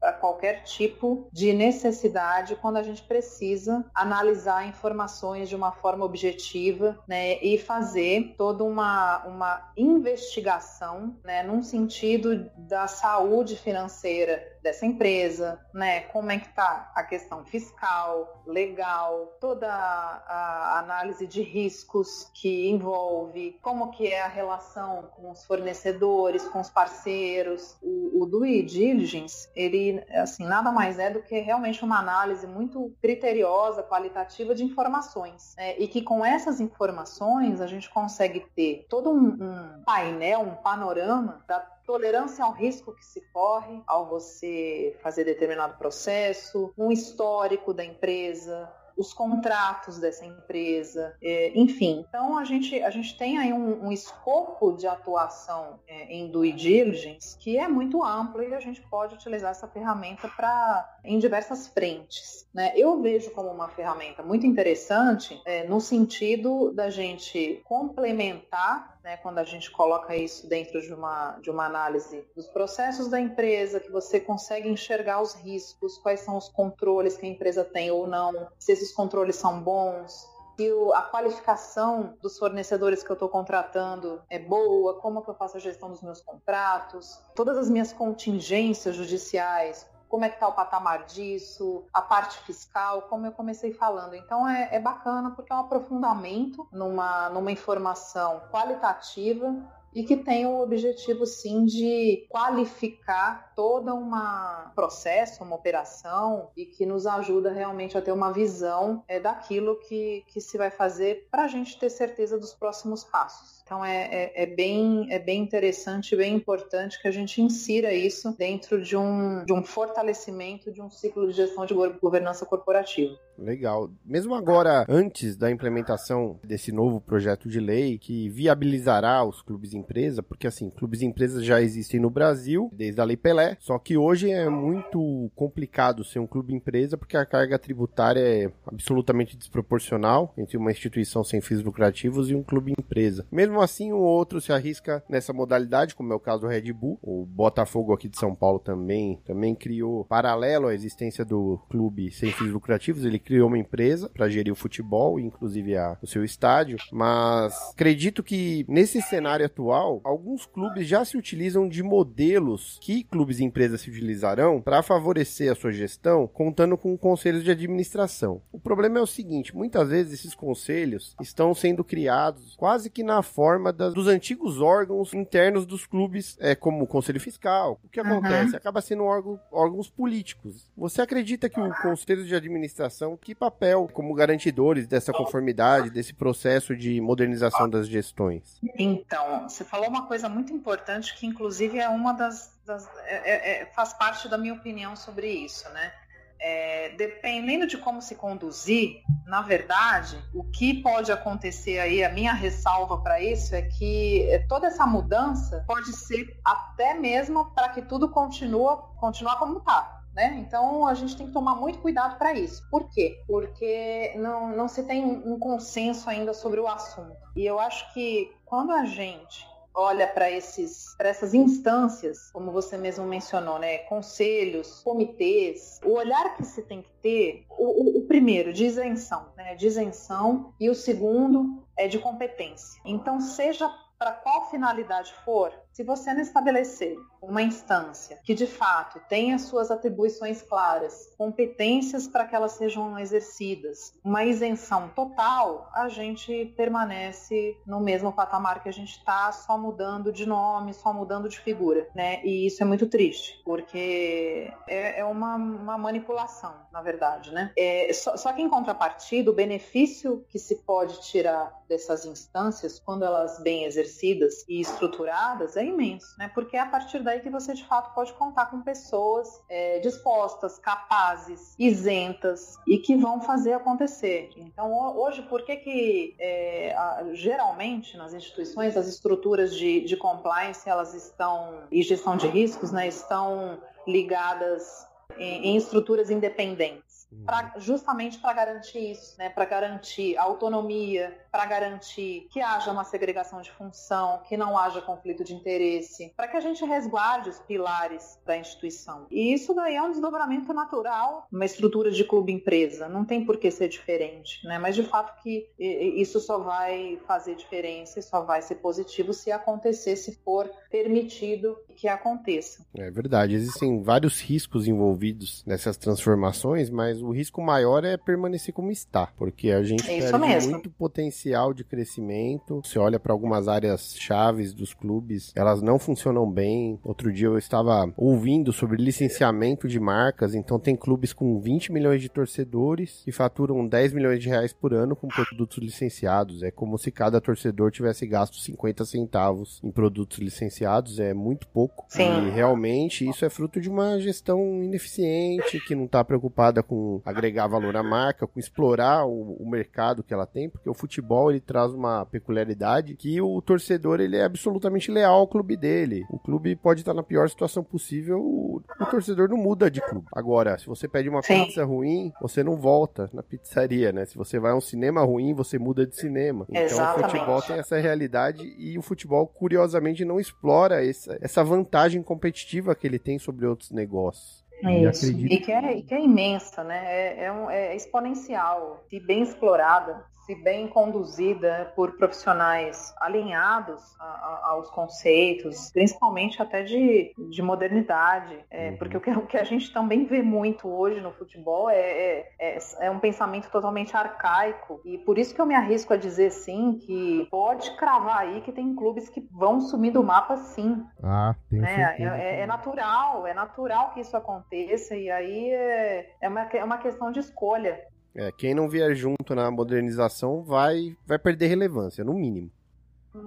para 0.00 0.12
qualquer 0.14 0.62
tipo 0.62 1.28
de 1.32 1.52
necessidade 1.52 2.56
quando 2.56 2.78
a 2.78 2.82
gente 2.82 3.02
precisa 3.02 3.84
analisar 3.94 4.66
informações 4.66 5.48
de 5.48 5.56
uma 5.56 5.70
forma 5.70 6.04
objetiva 6.04 6.98
né, 7.06 7.38
e 7.42 7.58
fazer 7.58 8.34
toda 8.38 8.64
uma, 8.64 9.26
uma 9.26 9.72
investigação 9.76 11.16
né, 11.22 11.42
num 11.42 11.62
sentido 11.62 12.50
da 12.56 12.86
saúde 12.86 13.56
financeira 13.56 14.58
dessa 14.62 14.84
empresa, 14.84 15.60
né? 15.72 16.00
Como 16.00 16.30
é 16.30 16.38
que 16.38 16.48
está 16.48 16.90
a 16.94 17.02
questão 17.02 17.44
fiscal, 17.44 18.42
legal, 18.46 19.36
toda 19.40 19.68
a 19.68 20.78
análise 20.78 21.26
de 21.28 21.42
riscos 21.42 22.30
que 22.34 22.68
envolve, 22.68 23.58
como 23.62 23.90
que 23.90 24.06
é 24.08 24.22
a 24.22 24.28
relação 24.28 25.10
com 25.14 25.30
os 25.30 25.44
fornecedores, 25.44 26.48
com 26.48 26.60
os 26.60 26.70
parceiros. 26.70 27.76
O, 27.82 28.22
o 28.22 28.26
due 28.26 28.62
diligence, 28.62 29.48
ele, 29.54 30.02
assim, 30.10 30.44
nada 30.44 30.72
mais 30.72 30.98
é 30.98 31.10
do 31.10 31.22
que 31.22 31.38
realmente 31.38 31.84
uma 31.84 31.98
análise 31.98 32.46
muito 32.46 32.92
criteriosa, 33.00 33.82
qualitativa 33.82 34.54
de 34.54 34.64
informações, 34.64 35.54
né? 35.56 35.78
E 35.78 35.86
que 35.86 36.02
com 36.02 36.24
essas 36.24 36.60
informações 36.60 37.60
a 37.60 37.66
gente 37.66 37.90
consegue 37.90 38.40
ter 38.56 38.86
todo 38.88 39.10
um, 39.10 39.28
um 39.28 39.82
painel, 39.84 40.40
um 40.40 40.54
panorama 40.54 41.44
da 41.46 41.60
tolerância 41.88 42.44
ao 42.44 42.52
risco 42.52 42.94
que 42.94 43.04
se 43.04 43.22
corre 43.32 43.82
ao 43.86 44.10
você 44.10 44.94
fazer 45.02 45.24
determinado 45.24 45.78
processo, 45.78 46.70
um 46.76 46.92
histórico 46.92 47.72
da 47.72 47.82
empresa, 47.82 48.70
os 48.98 49.14
contratos 49.14 49.98
dessa 49.98 50.26
empresa, 50.26 51.14
é, 51.22 51.52
enfim. 51.54 52.04
Então 52.06 52.36
a 52.36 52.44
gente, 52.44 52.82
a 52.82 52.90
gente 52.90 53.16
tem 53.16 53.38
aí 53.38 53.52
um, 53.52 53.86
um 53.86 53.92
escopo 53.92 54.72
de 54.72 54.88
atuação 54.88 55.78
é, 55.86 56.12
em 56.12 56.28
due 56.28 56.52
diligence 56.52 57.38
que 57.38 57.56
é 57.56 57.68
muito 57.68 58.02
amplo 58.02 58.42
e 58.42 58.52
a 58.52 58.60
gente 58.60 58.82
pode 58.82 59.14
utilizar 59.14 59.52
essa 59.52 59.68
ferramenta 59.68 60.28
para 60.28 60.98
em 61.04 61.18
diversas 61.18 61.68
frentes. 61.68 62.48
Né? 62.52 62.72
Eu 62.74 63.00
vejo 63.00 63.30
como 63.30 63.48
uma 63.48 63.68
ferramenta 63.68 64.22
muito 64.22 64.44
interessante 64.44 65.40
é, 65.44 65.64
no 65.68 65.80
sentido 65.80 66.72
da 66.72 66.90
gente 66.90 67.62
complementar 67.64 68.97
né, 69.08 69.16
quando 69.16 69.38
a 69.38 69.44
gente 69.44 69.70
coloca 69.70 70.14
isso 70.14 70.46
dentro 70.46 70.82
de 70.82 70.92
uma, 70.92 71.38
de 71.40 71.50
uma 71.50 71.64
análise 71.64 72.26
dos 72.36 72.46
processos 72.46 73.08
da 73.08 73.18
empresa, 73.18 73.80
que 73.80 73.90
você 73.90 74.20
consegue 74.20 74.68
enxergar 74.68 75.22
os 75.22 75.32
riscos, 75.32 75.96
quais 75.96 76.20
são 76.20 76.36
os 76.36 76.50
controles 76.50 77.16
que 77.16 77.24
a 77.24 77.28
empresa 77.28 77.64
tem 77.64 77.90
ou 77.90 78.06
não, 78.06 78.48
se 78.58 78.70
esses 78.70 78.92
controles 78.92 79.36
são 79.36 79.62
bons, 79.62 80.28
se 80.58 80.70
a 80.92 81.00
qualificação 81.00 82.18
dos 82.20 82.38
fornecedores 82.38 83.02
que 83.02 83.10
eu 83.10 83.14
estou 83.14 83.30
contratando 83.30 84.20
é 84.28 84.38
boa, 84.38 85.00
como 85.00 85.22
que 85.22 85.30
eu 85.30 85.34
faço 85.34 85.56
a 85.56 85.60
gestão 85.60 85.88
dos 85.88 86.02
meus 86.02 86.20
contratos, 86.20 87.18
todas 87.34 87.56
as 87.56 87.70
minhas 87.70 87.94
contingências 87.94 88.94
judiciais, 88.94 89.86
como 90.08 90.24
é 90.24 90.28
que 90.28 90.36
está 90.36 90.48
o 90.48 90.52
patamar 90.52 91.04
disso, 91.04 91.84
a 91.92 92.02
parte 92.02 92.38
fiscal, 92.38 93.02
como 93.02 93.26
eu 93.26 93.32
comecei 93.32 93.72
falando. 93.72 94.14
Então 94.14 94.48
é, 94.48 94.68
é 94.72 94.80
bacana 94.80 95.30
porque 95.30 95.52
é 95.52 95.56
um 95.56 95.60
aprofundamento 95.60 96.66
numa, 96.72 97.28
numa 97.30 97.52
informação 97.52 98.42
qualitativa 98.50 99.54
e 99.94 100.02
que 100.04 100.16
tem 100.16 100.46
o 100.46 100.60
objetivo 100.60 101.26
sim 101.26 101.64
de 101.64 102.26
qualificar 102.28 103.52
toda 103.54 103.94
uma 103.94 104.70
processo, 104.74 105.42
uma 105.42 105.56
operação 105.56 106.50
e 106.56 106.66
que 106.66 106.84
nos 106.84 107.06
ajuda 107.06 107.50
realmente 107.50 107.96
a 107.96 108.02
ter 108.02 108.12
uma 108.12 108.32
visão 108.32 109.02
é, 109.08 109.18
daquilo 109.18 109.78
que, 109.80 110.24
que 110.28 110.40
se 110.40 110.58
vai 110.58 110.70
fazer 110.70 111.26
para 111.30 111.44
a 111.44 111.48
gente 111.48 111.78
ter 111.78 111.90
certeza 111.90 112.38
dos 112.38 112.54
próximos 112.54 113.02
passos. 113.02 113.57
Então 113.68 113.84
é, 113.84 114.08
é, 114.10 114.44
é, 114.44 114.46
bem, 114.46 115.06
é 115.10 115.18
bem 115.18 115.42
interessante, 115.42 116.16
bem 116.16 116.34
importante 116.34 116.98
que 117.02 117.06
a 117.06 117.10
gente 117.10 117.42
insira 117.42 117.92
isso 117.92 118.34
dentro 118.34 118.82
de 118.82 118.96
um, 118.96 119.44
de 119.44 119.52
um 119.52 119.62
fortalecimento 119.62 120.72
de 120.72 120.80
um 120.80 120.88
ciclo 120.88 121.28
de 121.28 121.34
gestão 121.34 121.66
de 121.66 121.74
governança 122.00 122.46
corporativa. 122.46 123.14
Legal. 123.38 123.90
Mesmo 124.04 124.34
agora, 124.34 124.86
antes 124.88 125.36
da 125.36 125.50
implementação 125.50 126.40
desse 126.42 126.72
novo 126.72 126.98
projeto 126.98 127.46
de 127.48 127.60
lei 127.60 127.98
que 127.98 128.30
viabilizará 128.30 129.22
os 129.22 129.42
clubes 129.42 129.74
empresa, 129.74 130.22
porque 130.22 130.46
assim, 130.46 130.70
clubes 130.70 131.02
empresas 131.02 131.44
já 131.44 131.60
existem 131.60 132.00
no 132.00 132.08
Brasil 132.08 132.70
desde 132.72 133.00
a 133.00 133.04
Lei 133.04 133.18
Pelé, 133.18 133.56
só 133.60 133.78
que 133.78 133.98
hoje 133.98 134.30
é 134.30 134.48
muito 134.48 135.30
complicado 135.36 136.04
ser 136.04 136.18
um 136.18 136.26
clube 136.26 136.54
empresa 136.54 136.96
porque 136.96 137.18
a 137.18 137.26
carga 137.26 137.58
tributária 137.58 138.20
é 138.20 138.50
absolutamente 138.66 139.36
desproporcional 139.36 140.32
entre 140.36 140.56
uma 140.56 140.72
instituição 140.72 141.22
sem 141.22 141.40
fins 141.40 141.62
lucrativos 141.62 142.30
e 142.30 142.34
um 142.34 142.42
clube 142.42 142.72
empresa. 142.76 143.26
Mesmo 143.30 143.57
mesmo 143.58 143.62
assim, 143.62 143.92
um 143.92 143.98
outro 143.98 144.40
se 144.40 144.52
arrisca 144.52 145.02
nessa 145.08 145.32
modalidade, 145.32 145.94
como 145.94 146.12
é 146.12 146.16
o 146.16 146.20
caso 146.20 146.42
do 146.42 146.46
Red 146.46 146.72
Bull. 146.72 146.98
O 147.02 147.26
Botafogo 147.26 147.92
aqui 147.92 148.08
de 148.08 148.18
São 148.18 148.34
Paulo 148.34 148.58
também, 148.58 149.20
também 149.24 149.54
criou, 149.54 150.04
paralelo 150.04 150.68
à 150.68 150.74
existência 150.74 151.24
do 151.24 151.58
clube 151.68 152.10
sem 152.10 152.30
fins 152.30 152.50
lucrativos, 152.50 153.04
ele 153.04 153.18
criou 153.18 153.48
uma 153.48 153.58
empresa 153.58 154.08
para 154.08 154.28
gerir 154.28 154.52
o 154.52 154.56
futebol, 154.56 155.18
inclusive 155.18 155.76
a, 155.76 155.98
o 156.00 156.06
seu 156.06 156.24
estádio. 156.24 156.78
Mas 156.92 157.54
acredito 157.72 158.22
que 158.22 158.64
nesse 158.68 159.02
cenário 159.02 159.46
atual, 159.46 160.00
alguns 160.04 160.46
clubes 160.46 160.86
já 160.86 161.04
se 161.04 161.16
utilizam 161.16 161.68
de 161.68 161.82
modelos 161.82 162.78
que 162.80 163.02
clubes 163.02 163.40
e 163.40 163.44
empresas 163.44 163.80
se 163.80 163.90
utilizarão 163.90 164.60
para 164.60 164.82
favorecer 164.82 165.50
a 165.50 165.54
sua 165.54 165.72
gestão, 165.72 166.28
contando 166.28 166.76
com 166.76 166.96
conselhos 166.96 167.42
de 167.42 167.50
administração. 167.50 168.40
O 168.52 168.60
problema 168.60 168.98
é 168.98 169.02
o 169.02 169.06
seguinte: 169.06 169.54
muitas 169.54 169.88
vezes 169.88 170.12
esses 170.12 170.34
conselhos 170.34 171.16
estão 171.20 171.54
sendo 171.54 171.82
criados 171.82 172.54
quase 172.56 172.90
que 172.90 173.02
na 173.02 173.22
forma 173.22 173.47
forma 173.48 173.72
das, 173.72 173.94
dos 173.94 174.06
antigos 174.06 174.60
órgãos 174.60 175.14
internos 175.14 175.64
dos 175.64 175.86
clubes, 175.86 176.36
é, 176.38 176.54
como 176.54 176.84
o 176.84 176.86
Conselho 176.86 177.18
Fiscal. 177.18 177.80
O 177.82 177.88
que 177.88 177.98
acontece? 177.98 178.50
Uhum. 178.50 178.56
Acaba 178.56 178.82
sendo 178.82 179.04
órgão, 179.04 179.40
órgãos 179.50 179.88
políticos. 179.88 180.70
Você 180.76 181.00
acredita 181.00 181.48
que 181.48 181.58
o 181.58 181.74
Conselho 181.80 182.26
de 182.26 182.34
Administração, 182.34 183.16
que 183.16 183.34
papel 183.34 183.88
como 183.90 184.12
garantidores 184.12 184.86
dessa 184.86 185.14
conformidade, 185.14 185.88
desse 185.88 186.12
processo 186.12 186.76
de 186.76 187.00
modernização 187.00 187.70
das 187.70 187.88
gestões? 187.88 188.60
Então, 188.78 189.48
você 189.48 189.64
falou 189.64 189.88
uma 189.88 190.06
coisa 190.06 190.28
muito 190.28 190.52
importante 190.52 191.16
que, 191.16 191.26
inclusive, 191.26 191.78
é 191.78 191.88
uma 191.88 192.12
das. 192.12 192.54
das 192.66 192.86
é, 193.06 193.30
é, 193.30 193.62
é 193.62 193.66
faz 193.66 193.94
parte 193.94 194.28
da 194.28 194.36
minha 194.36 194.52
opinião 194.52 194.94
sobre 194.94 195.26
isso, 195.26 195.66
né? 195.70 195.90
É, 196.40 196.90
dependendo 196.90 197.66
de 197.66 197.76
como 197.78 198.00
se 198.00 198.14
conduzir, 198.14 199.02
na 199.26 199.42
verdade, 199.42 200.22
o 200.32 200.44
que 200.44 200.82
pode 200.82 201.12
acontecer 201.12 201.78
aí, 201.78 202.02
a 202.02 202.10
minha 202.10 202.32
ressalva 202.32 202.98
para 202.98 203.20
isso 203.20 203.54
é 203.54 203.62
que 203.62 204.28
é, 204.30 204.38
toda 204.48 204.66
essa 204.66 204.86
mudança 204.86 205.64
pode 205.66 205.92
ser 205.92 206.38
até 206.44 206.94
mesmo 206.94 207.46
para 207.52 207.68
que 207.70 207.82
tudo 207.82 208.08
continue, 208.08 208.78
continue 208.96 209.36
como 209.36 209.58
está. 209.58 209.96
Né? 210.14 210.36
Então 210.38 210.86
a 210.86 210.94
gente 210.94 211.16
tem 211.16 211.26
que 211.26 211.32
tomar 211.32 211.54
muito 211.54 211.78
cuidado 211.78 212.18
para 212.18 212.32
isso. 212.32 212.66
Por 212.70 212.90
quê? 212.90 213.22
Porque 213.26 214.14
não, 214.16 214.56
não 214.56 214.66
se 214.66 214.82
tem 214.82 215.04
um 215.04 215.38
consenso 215.38 216.10
ainda 216.10 216.34
sobre 216.34 216.58
o 216.58 216.66
assunto. 216.66 217.16
E 217.36 217.46
eu 217.46 217.60
acho 217.60 217.92
que 217.92 218.32
quando 218.44 218.72
a 218.72 218.84
gente 218.84 219.46
olha 219.78 220.08
para 220.08 220.28
esses 220.28 220.94
para 220.96 221.08
essas 221.08 221.32
instâncias, 221.32 222.30
como 222.32 222.50
você 222.50 222.76
mesmo 222.76 223.06
mencionou, 223.06 223.58
né, 223.58 223.78
conselhos, 223.78 224.82
comitês, 224.82 225.80
o 225.84 225.92
olhar 225.92 226.36
que 226.36 226.44
se 226.44 226.62
tem 226.62 226.82
que 226.82 226.90
ter, 227.00 227.46
o, 227.48 227.98
o, 227.98 227.98
o 227.98 228.06
primeiro 228.08 228.52
de 228.52 228.64
isenção, 228.64 229.28
né, 229.36 229.54
de 229.54 229.66
isenção 229.68 230.52
e 230.58 230.68
o 230.68 230.74
segundo 230.74 231.62
é 231.76 231.86
de 231.86 231.98
competência. 232.00 232.80
Então 232.84 233.20
seja 233.20 233.70
para 233.96 234.12
qual 234.12 234.50
finalidade 234.50 235.12
for, 235.24 235.52
se 235.78 235.84
você 235.84 236.12
não 236.12 236.22
estabelecer 236.22 236.98
uma 237.22 237.40
instância 237.40 238.18
que 238.24 238.34
de 238.34 238.48
fato 238.48 239.00
tenha 239.08 239.38
suas 239.38 239.70
atribuições 239.70 240.42
claras, 240.42 241.14
competências 241.16 242.08
para 242.08 242.24
que 242.24 242.34
elas 242.34 242.52
sejam 242.52 242.98
exercidas, 242.98 243.92
uma 244.02 244.24
isenção 244.24 244.88
total, 244.88 245.70
a 245.72 245.88
gente 245.88 246.52
permanece 246.56 247.56
no 247.64 247.78
mesmo 247.78 248.12
patamar 248.12 248.60
que 248.60 248.68
a 248.68 248.72
gente 248.72 248.98
está, 248.98 249.30
só 249.30 249.56
mudando 249.56 250.12
de 250.12 250.26
nome, 250.26 250.74
só 250.74 250.92
mudando 250.92 251.28
de 251.28 251.38
figura, 251.38 251.88
né? 251.94 252.24
E 252.24 252.44
isso 252.46 252.60
é 252.60 252.66
muito 252.66 252.88
triste, 252.88 253.40
porque 253.44 254.52
é, 254.66 254.98
é 254.98 255.04
uma, 255.04 255.36
uma, 255.36 255.78
manipulação, 255.78 256.54
na 256.72 256.82
verdade, 256.82 257.32
né? 257.32 257.52
É, 257.56 257.92
só, 257.92 258.16
só 258.16 258.32
que 258.32 258.42
em 258.42 258.48
contrapartida, 258.48 259.30
o 259.30 259.34
benefício 259.34 260.24
que 260.28 260.40
se 260.40 260.56
pode 260.56 261.00
tirar 261.02 261.56
dessas 261.68 262.04
instâncias, 262.04 262.80
quando 262.80 263.04
elas 263.04 263.40
bem 263.40 263.64
exercidas 263.64 264.44
e 264.48 264.60
estruturadas, 264.60 265.56
é 265.56 265.67
imenso, 265.68 266.14
né? 266.18 266.30
Porque 266.34 266.56
é 266.56 266.60
a 266.60 266.66
partir 266.66 267.00
daí 267.00 267.20
que 267.20 267.30
você 267.30 267.54
de 267.54 267.64
fato 267.64 267.94
pode 267.94 268.12
contar 268.14 268.46
com 268.46 268.60
pessoas 268.62 269.42
é, 269.48 269.78
dispostas, 269.80 270.58
capazes, 270.58 271.54
isentas 271.58 272.56
e 272.66 272.78
que 272.78 272.96
vão 272.96 273.20
fazer 273.20 273.52
acontecer. 273.52 274.30
Então, 274.36 274.72
hoje, 274.96 275.22
por 275.22 275.42
que 275.42 275.56
que 275.56 276.16
é, 276.18 276.74
geralmente 277.12 277.96
nas 277.96 278.12
instituições 278.12 278.76
as 278.76 278.86
estruturas 278.86 279.54
de, 279.54 279.80
de 279.80 279.96
compliance 279.96 280.68
elas 280.68 280.94
estão 280.94 281.62
e 281.70 281.82
gestão 281.82 282.16
de 282.16 282.26
riscos, 282.26 282.72
né, 282.72 282.88
estão 282.88 283.58
ligadas 283.86 284.86
em, 285.16 285.48
em 285.48 285.56
estruturas 285.56 286.10
independentes, 286.10 286.87
pra, 287.24 287.54
justamente 287.58 288.18
para 288.18 288.32
garantir 288.32 288.92
isso, 288.92 289.16
né, 289.18 289.28
para 289.30 289.44
garantir 289.44 290.16
autonomia, 290.16 291.16
para 291.30 291.46
garantir 291.46 292.26
que 292.30 292.40
haja 292.40 292.70
uma 292.70 292.84
segregação 292.84 293.40
de 293.40 293.50
função, 293.50 294.22
que 294.28 294.36
não 294.36 294.56
haja 294.58 294.80
conflito 294.80 295.24
de 295.24 295.34
interesse, 295.34 296.12
para 296.16 296.28
que 296.28 296.36
a 296.36 296.40
gente 296.40 296.64
resguarde 296.64 297.30
os 297.30 297.38
pilares 297.40 298.18
da 298.24 298.36
instituição. 298.36 299.06
E 299.10 299.32
isso 299.32 299.54
daí 299.54 299.76
é 299.76 299.82
um 299.82 299.90
desdobramento 299.90 300.52
natural, 300.52 301.26
uma 301.30 301.44
estrutura 301.44 301.90
de 301.90 302.04
clube-empresa, 302.04 302.88
não 302.88 303.04
tem 303.04 303.24
por 303.24 303.36
que 303.36 303.50
ser 303.50 303.68
diferente, 303.68 304.46
né? 304.46 304.58
Mas 304.58 304.74
de 304.74 304.82
fato 304.82 305.20
que 305.22 305.50
isso 305.58 306.20
só 306.20 306.38
vai 306.38 306.98
fazer 307.06 307.34
diferença 307.34 307.98
e 307.98 308.02
só 308.02 308.22
vai 308.22 308.42
ser 308.42 308.56
positivo 308.56 309.12
se 309.12 309.30
acontecer, 309.30 309.96
se 309.96 310.16
for 310.16 310.50
permitido 310.70 311.58
que 311.78 311.88
aconteça. 311.88 312.64
É 312.76 312.90
verdade, 312.90 313.34
existem 313.34 313.82
vários 313.82 314.20
riscos 314.20 314.66
envolvidos 314.66 315.44
nessas 315.46 315.76
transformações, 315.76 316.70
mas 316.70 317.00
o 317.00 317.10
risco 317.10 317.40
maior 317.40 317.84
é 317.84 317.96
permanecer 317.96 318.52
como 318.52 318.70
está, 318.70 319.06
porque 319.16 319.50
a 319.50 319.62
gente 319.62 319.88
é 319.90 320.00
perde 320.00 320.18
mesmo. 320.18 320.50
muito 320.52 320.70
potencial 320.70 321.28
potencial 321.28 321.54
de 321.54 321.64
crescimento. 321.64 322.60
Você 322.64 322.78
olha 322.78 322.98
para 322.98 323.12
algumas 323.12 323.48
áreas 323.48 323.94
chaves 323.98 324.52
dos 324.52 324.74
clubes, 324.74 325.32
elas 325.34 325.62
não 325.62 325.78
funcionam 325.78 326.30
bem. 326.30 326.78
Outro 326.82 327.12
dia 327.12 327.26
eu 327.26 327.38
estava 327.38 327.92
ouvindo 327.96 328.52
sobre 328.52 328.82
licenciamento 328.82 329.68
de 329.68 329.78
marcas, 329.78 330.34
então 330.34 330.58
tem 330.58 330.76
clubes 330.76 331.12
com 331.12 331.40
20 331.40 331.72
milhões 331.72 332.00
de 332.00 332.08
torcedores 332.08 333.02
que 333.04 333.12
faturam 333.12 333.66
10 333.66 333.92
milhões 333.92 334.20
de 334.20 334.28
reais 334.28 334.52
por 334.52 334.74
ano 334.74 334.96
com 334.96 335.08
produtos 335.08 335.58
licenciados. 335.58 336.42
É 336.42 336.50
como 336.50 336.78
se 336.78 336.90
cada 336.90 337.20
torcedor 337.20 337.70
tivesse 337.70 338.06
gasto 338.06 338.36
50 338.36 338.84
centavos 338.84 339.60
em 339.62 339.70
produtos 339.70 340.18
licenciados, 340.18 340.98
é 340.98 341.14
muito 341.14 341.46
pouco. 341.48 341.67
Sim. 341.88 342.26
E 342.26 342.30
realmente 342.30 343.08
isso 343.08 343.24
é 343.24 343.30
fruto 343.30 343.60
de 343.60 343.68
uma 343.68 343.98
gestão 343.98 344.62
ineficiente 344.62 345.60
que 345.60 345.74
não 345.74 345.84
está 345.84 346.04
preocupada 346.04 346.62
com 346.62 347.00
agregar 347.04 347.46
valor 347.46 347.76
à 347.76 347.82
marca, 347.82 348.26
com 348.26 348.38
explorar 348.38 349.06
o, 349.06 349.36
o 349.40 349.48
mercado 349.48 350.02
que 350.02 350.12
ela 350.12 350.26
tem, 350.26 350.48
porque 350.48 350.68
o 350.68 350.74
futebol 350.74 350.98
futebol 350.98 351.30
ele 351.30 351.40
traz 351.40 351.72
uma 351.72 352.04
peculiaridade 352.06 352.94
que 352.94 353.20
o 353.20 353.40
torcedor 353.40 354.00
ele 354.00 354.16
é 354.16 354.24
absolutamente 354.24 354.90
leal 354.90 355.20
ao 355.20 355.28
clube 355.28 355.56
dele. 355.56 356.04
O 356.10 356.18
clube 356.18 356.56
pode 356.56 356.80
estar 356.80 356.94
na 356.94 357.02
pior 357.02 357.28
situação 357.28 357.62
possível, 357.62 358.18
o, 358.20 358.62
o 358.80 358.86
torcedor 358.86 359.28
não 359.28 359.36
muda 359.36 359.70
de 359.70 359.80
clube. 359.80 360.06
Agora, 360.12 360.58
se 360.58 360.66
você 360.66 360.88
pede 360.88 361.08
uma 361.08 361.22
Sim. 361.22 361.44
pizza 361.44 361.64
ruim, 361.64 362.12
você 362.20 362.42
não 362.42 362.56
volta 362.56 363.08
na 363.12 363.22
pizzaria, 363.22 363.92
né? 363.92 364.04
Se 364.04 364.16
você 364.16 364.38
vai 364.38 364.52
a 364.52 364.56
um 364.56 364.60
cinema 364.60 365.02
ruim, 365.02 365.34
você 365.34 365.58
muda 365.58 365.86
de 365.86 365.96
cinema. 365.96 366.46
Então 366.48 366.62
Exatamente. 366.62 367.06
o 367.06 367.10
futebol 367.10 367.42
tem 367.42 367.56
essa 367.58 367.78
realidade 367.78 368.42
e 368.58 368.78
o 368.78 368.82
futebol, 368.82 369.26
curiosamente, 369.26 370.04
não 370.04 370.18
explora 370.18 370.84
essa, 370.84 371.16
essa 371.20 371.44
vantagem 371.44 371.57
competitiva 372.02 372.74
que 372.74 372.86
ele 372.86 372.98
tem 372.98 373.18
sobre 373.18 373.46
outros 373.46 373.70
negócios. 373.70 374.44
Isso. 374.62 375.12
E, 375.12 375.38
que 375.38 375.52
é, 375.52 375.76
e 375.76 375.82
que 375.82 375.94
é 375.94 376.00
imensa, 376.02 376.64
né? 376.64 376.84
É, 376.84 377.24
é, 377.24 377.32
um, 377.32 377.48
é 377.48 377.76
exponencial, 377.76 378.84
se 378.90 378.98
bem 378.98 379.22
explorada 379.22 380.04
se 380.28 380.34
bem 380.34 380.68
conduzida 380.68 381.72
por 381.74 381.96
profissionais 381.96 382.94
alinhados 383.00 383.96
a, 383.98 384.04
a, 384.04 384.48
aos 384.50 384.70
conceitos, 384.70 385.72
principalmente 385.72 386.42
até 386.42 386.62
de, 386.62 387.14
de 387.30 387.40
modernidade, 387.40 388.38
é, 388.50 388.68
uhum. 388.68 388.76
porque 388.76 388.96
o 388.98 389.00
que, 389.00 389.10
o 389.10 389.26
que, 389.26 389.38
a 389.38 389.44
gente 389.44 389.72
também 389.72 390.04
vê 390.04 390.20
muito 390.20 390.68
hoje 390.68 391.00
no 391.00 391.12
futebol 391.12 391.70
é, 391.70 391.78
é, 391.78 392.32
é, 392.38 392.58
é, 392.80 392.90
um 392.90 392.98
pensamento 392.98 393.50
totalmente 393.50 393.96
arcaico 393.96 394.82
e 394.84 394.98
por 394.98 395.16
isso 395.16 395.34
que 395.34 395.40
eu 395.40 395.46
me 395.46 395.54
arrisco 395.54 395.94
a 395.94 395.96
dizer 395.96 396.30
sim 396.30 396.78
que 396.78 397.26
pode 397.30 397.74
cravar 397.78 398.18
aí 398.18 398.42
que 398.42 398.52
tem 398.52 398.74
clubes 398.74 399.08
que 399.08 399.26
vão 399.32 399.62
sumir 399.62 399.92
do 399.92 400.04
mapa 400.04 400.36
sim. 400.36 400.84
Ah, 401.02 401.34
tem 401.48 401.60
né? 401.60 401.96
É, 401.98 402.04
é, 402.04 402.40
é, 402.40 402.46
natural, 402.46 403.26
é 403.26 403.32
natural 403.32 403.92
que 403.94 404.00
isso 404.00 404.14
aconteça 404.14 404.94
e 404.94 405.10
aí 405.10 405.50
é, 405.52 406.10
é, 406.20 406.28
uma, 406.28 406.42
é 406.42 406.62
uma 406.62 406.76
questão 406.76 407.10
de 407.10 407.20
escolha. 407.20 407.80
É, 408.14 408.32
quem 408.32 408.54
não 408.54 408.68
vier 408.68 408.94
junto 408.94 409.34
na 409.34 409.50
modernização 409.50 410.42
vai, 410.42 410.96
vai 411.06 411.18
perder 411.18 411.48
relevância, 411.48 412.04
no 412.04 412.14
mínimo. 412.14 412.50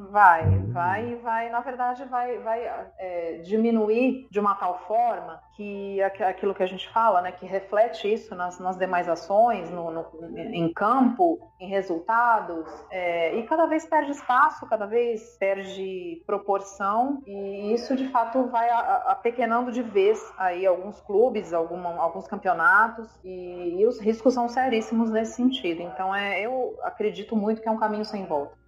Vai, 0.10 0.60
vai, 0.67 1.15
vai, 1.15 1.49
na 1.49 1.62
verdade, 1.62 2.04
vai, 2.06 2.38
vai 2.39 2.63
é, 2.97 3.38
diminuir 3.43 4.27
de 4.30 4.39
uma 4.39 4.56
tal 4.56 4.80
forma 4.88 5.41
que 5.56 6.01
aquilo 6.01 6.54
que 6.54 6.63
a 6.63 6.67
gente 6.67 6.89
fala, 6.89 7.21
né, 7.21 7.32
que 7.32 7.45
reflete 7.45 8.12
isso 8.12 8.36
nas, 8.36 8.60
nas 8.60 8.77
demais 8.77 9.08
ações, 9.08 9.69
no, 9.69 9.91
no, 9.91 10.38
em 10.38 10.71
campo, 10.73 11.39
em 11.60 11.67
resultados, 11.67 12.67
é, 12.89 13.36
e 13.36 13.43
cada 13.43 13.65
vez 13.67 13.86
perde 13.86 14.12
espaço, 14.12 14.67
cada 14.67 14.86
vez 14.86 15.38
perde 15.38 16.23
proporção, 16.25 17.21
e 17.25 17.73
isso 17.73 17.95
de 17.95 18.08
fato 18.10 18.47
vai 18.47 18.69
apequenando 18.69 19.71
de 19.71 19.82
vez 19.82 20.19
aí 20.38 20.65
alguns 20.65 20.99
clubes, 21.01 21.54
alguma, 21.54 21.95
alguns 21.97 22.27
campeonatos, 22.27 23.08
e, 23.23 23.80
e 23.80 23.86
os 23.86 23.99
riscos 23.99 24.34
são 24.34 24.49
seríssimos 24.49 25.10
nesse 25.10 25.36
sentido. 25.36 25.82
Então, 25.82 26.13
é, 26.13 26.41
eu 26.41 26.77
acredito 26.84 27.36
muito 27.36 27.62
que 27.62 27.67
é 27.67 27.71
um 27.71 27.77
caminho 27.77 28.06
sem 28.06 28.25
volta. 28.25 28.61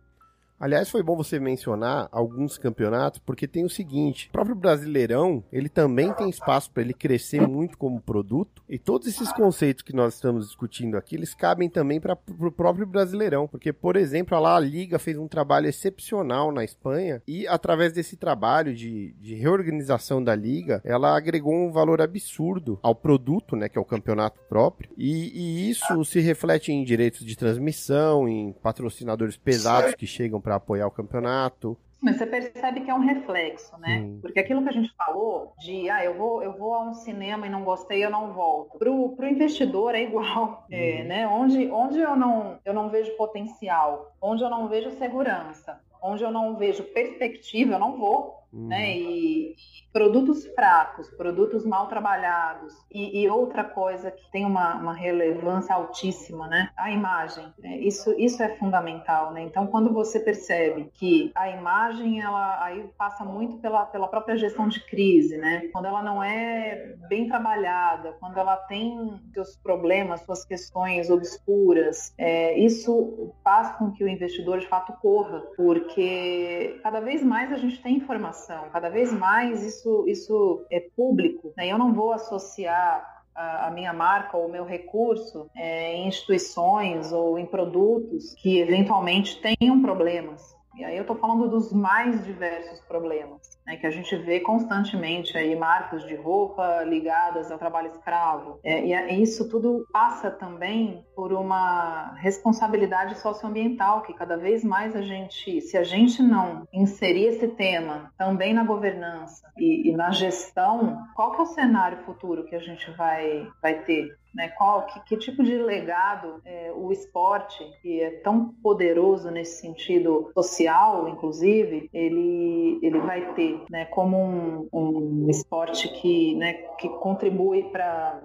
Aliás, 0.63 0.89
foi 0.89 1.03
bom 1.03 1.17
você 1.17 1.41
mencionar 1.41 2.07
alguns 2.09 2.57
campeonatos, 2.57 3.19
porque 3.19 3.45
tem 3.45 3.65
o 3.65 3.69
seguinte: 3.69 4.29
o 4.29 4.31
próprio 4.31 4.55
Brasileirão, 4.55 5.43
ele 5.51 5.67
também 5.67 6.13
tem 6.13 6.29
espaço 6.29 6.71
para 6.71 6.81
ele 6.81 6.93
crescer 6.93 7.45
muito 7.45 7.77
como 7.77 7.99
produto, 7.99 8.63
e 8.69 8.79
todos 8.79 9.09
esses 9.09 9.29
conceitos 9.33 9.83
que 9.83 9.93
nós 9.93 10.13
estamos 10.13 10.47
discutindo 10.47 10.95
aqui, 10.95 11.17
eles 11.17 11.33
cabem 11.33 11.69
também 11.69 11.99
para 11.99 12.17
o 12.39 12.49
próprio 12.49 12.87
Brasileirão, 12.87 13.45
porque, 13.45 13.73
por 13.73 13.97
exemplo, 13.97 14.37
a 14.37 14.39
La 14.39 14.57
Liga 14.57 14.97
fez 14.97 15.17
um 15.17 15.27
trabalho 15.27 15.67
excepcional 15.67 16.49
na 16.49 16.63
Espanha, 16.63 17.21
e 17.27 17.45
através 17.45 17.91
desse 17.91 18.15
trabalho 18.15 18.73
de, 18.73 19.13
de 19.19 19.35
reorganização 19.35 20.23
da 20.23 20.33
liga, 20.33 20.81
ela 20.85 21.13
agregou 21.13 21.53
um 21.53 21.73
valor 21.73 21.99
absurdo 21.99 22.79
ao 22.81 22.95
produto, 22.95 23.57
né, 23.57 23.67
que 23.67 23.77
é 23.77 23.81
o 23.81 23.85
campeonato 23.85 24.39
próprio, 24.47 24.89
e, 24.97 25.27
e 25.37 25.69
isso 25.69 26.05
se 26.05 26.21
reflete 26.21 26.71
em 26.71 26.85
direitos 26.85 27.25
de 27.25 27.35
transmissão, 27.35 28.29
em 28.29 28.53
patrocinadores 28.53 29.35
pesados 29.35 29.93
que 29.95 30.07
chegam 30.07 30.39
para 30.39 30.52
para 30.53 30.57
apoiar 30.57 30.87
o 30.87 30.91
campeonato. 30.91 31.77
Mas 32.01 32.17
você 32.17 32.25
percebe 32.25 32.81
que 32.81 32.91
é 32.91 32.93
um 32.93 32.99
reflexo, 32.99 33.77
né? 33.77 34.17
Porque 34.21 34.39
aquilo 34.39 34.61
que 34.61 34.69
a 34.69 34.73
gente 34.73 34.93
falou 34.95 35.53
de, 35.57 35.89
ah, 35.89 36.03
eu 36.03 36.17
vou, 36.17 36.43
eu 36.43 36.51
vou 36.51 36.73
a 36.73 36.83
um 36.83 36.93
cinema 36.93 37.47
e 37.47 37.49
não 37.49 37.63
gostei, 37.63 38.03
eu 38.03 38.09
não 38.09 38.33
volto. 38.33 38.77
Pro, 38.77 39.15
pro 39.15 39.27
investidor 39.27 39.95
é 39.95 40.03
igual, 40.03 40.65
é, 40.69 40.99
uhum. 40.99 41.07
né? 41.07 41.27
Onde, 41.27 41.71
onde 41.71 41.99
eu, 41.99 42.15
não, 42.15 42.59
eu 42.65 42.73
não 42.73 42.89
vejo 42.89 43.15
potencial, 43.15 44.13
onde 44.21 44.43
eu 44.43 44.49
não 44.49 44.67
vejo 44.67 44.91
segurança, 44.91 45.79
onde 46.01 46.23
eu 46.23 46.31
não 46.31 46.57
vejo 46.57 46.83
perspectiva, 46.83 47.73
eu 47.73 47.79
não 47.79 47.97
vou 47.97 48.42
uhum. 48.53 48.67
né? 48.67 48.97
E, 48.97 49.55
produtos 49.93 50.45
fracos, 50.47 51.09
produtos 51.11 51.63
mal 51.63 51.87
trabalhados 51.87 52.73
e, 52.91 53.21
e 53.21 53.29
outra 53.29 53.63
coisa 53.63 54.09
que 54.09 54.29
tem 54.31 54.43
uma, 54.43 54.75
uma, 54.75 54.93
relevância 54.93 55.75
altíssima, 55.75 56.47
né? 56.47 56.71
A 56.75 56.91
imagem. 56.91 57.45
É, 57.63 57.77
isso, 57.77 58.11
isso 58.17 58.41
é 58.41 58.49
fundamental, 58.57 59.31
né? 59.31 59.43
Então, 59.43 59.67
quando 59.67 59.93
você 59.93 60.19
percebe 60.19 60.89
que 60.95 61.31
a 61.35 61.49
imagem, 61.49 62.19
ela 62.19 62.63
aí 62.63 62.89
passa 62.97 63.23
muito 63.23 63.57
pela, 63.57 63.85
pela 63.85 64.07
própria 64.07 64.35
gestão 64.35 64.67
de 64.67 64.83
crise, 64.85 65.37
né? 65.37 65.69
Quando 65.71 65.85
ela 65.85 66.01
não 66.01 66.23
é 66.23 66.95
bem 67.07 67.27
trabalhada, 67.27 68.13
quando 68.19 68.37
ela 68.39 68.57
tem 68.57 69.21
seus 69.33 69.55
problemas, 69.57 70.21
suas 70.21 70.43
questões 70.43 71.09
obscuras, 71.11 72.13
é, 72.17 72.57
isso 72.57 73.31
faz 73.43 73.75
com 73.77 73.91
que 73.91 74.03
o 74.03 74.09
investidor 74.09 74.59
de 74.59 74.67
fato 74.67 74.93
corra, 74.93 75.41
porque 75.55 76.79
cada 76.81 76.99
vez 76.99 77.21
mais 77.23 77.51
a 77.51 77.57
gente 77.57 77.81
tem 77.81 77.97
informação, 77.97 78.42
cada 78.71 78.89
vez 78.89 79.11
mais 79.13 79.63
isso 79.63 79.83
isso, 79.83 80.05
isso 80.07 80.65
é 80.71 80.79
público, 80.79 81.53
né? 81.57 81.67
eu 81.67 81.77
não 81.77 81.93
vou 81.93 82.13
associar 82.13 83.11
a, 83.35 83.71
minha 83.71 83.91
marca 83.91 84.37
ou 84.37 84.47
o 84.47 84.51
meu 84.51 84.63
recurso 84.63 85.49
é, 85.55 85.93
em 85.95 86.07
instituições 86.07 87.11
ou 87.11 87.37
em 87.37 87.45
produtos 87.45 88.33
que 88.35 88.59
eventualmente 88.59 89.41
tenham 89.41 89.81
problemas. 89.81 90.55
E 90.75 90.83
aí 90.83 90.95
eu 90.95 91.01
estou 91.01 91.15
falando 91.15 91.49
dos 91.49 91.71
mais 91.73 92.23
diversos 92.23 92.79
problemas 92.81 93.52
né, 93.65 93.77
que 93.77 93.87
a 93.87 93.91
gente 93.91 94.15
vê 94.17 94.39
constantemente 94.39 95.37
aí 95.37 95.55
marcas 95.55 96.05
de 96.05 96.15
roupa 96.15 96.83
ligadas 96.83 97.51
ao 97.51 97.57
trabalho 97.57 97.87
escravo. 97.87 98.59
É, 98.63 98.85
e 98.85 99.21
isso 99.21 99.49
tudo 99.49 99.87
passa 99.91 100.29
também 100.29 101.05
por 101.15 101.33
uma 101.33 102.13
responsabilidade 102.15 103.17
socioambiental 103.19 104.01
que 104.01 104.13
cada 104.13 104.37
vez 104.37 104.63
mais 104.63 104.95
a 104.95 105.01
gente, 105.01 105.61
se 105.61 105.77
a 105.77 105.83
gente 105.83 106.21
não 106.21 106.67
inserir 106.73 107.25
esse 107.25 107.47
tema 107.47 108.11
também 108.17 108.53
na 108.53 108.63
governança 108.63 109.51
e, 109.57 109.89
e 109.89 109.95
na 109.95 110.11
gestão, 110.11 110.97
qual 111.15 111.31
que 111.31 111.39
é 111.39 111.43
o 111.43 111.47
cenário 111.47 112.03
futuro 112.05 112.45
que 112.45 112.55
a 112.55 112.59
gente 112.59 112.89
vai, 112.91 113.47
vai 113.61 113.81
ter? 113.83 114.17
Né, 114.33 114.49
qual, 114.49 114.85
que, 114.87 114.99
que, 115.01 115.17
tipo 115.17 115.43
de 115.43 115.55
legado 115.57 116.41
é, 116.43 116.71
o 116.75 116.91
esporte, 116.91 117.63
que 117.81 118.01
é 118.01 118.09
tão 118.09 118.49
poderoso 118.63 119.29
nesse 119.29 119.61
sentido 119.61 120.31
social, 120.33 121.07
inclusive, 121.07 121.89
ele, 121.93 122.79
ele 122.81 122.99
vai 122.99 123.33
ter 123.33 123.61
né, 123.69 123.85
como 123.85 124.17
um, 124.17 124.67
um 124.73 125.29
esporte 125.29 125.87
que, 125.89 126.35
né, 126.35 126.53
que 126.77 126.89
contribui 126.89 127.63
para 127.63 128.21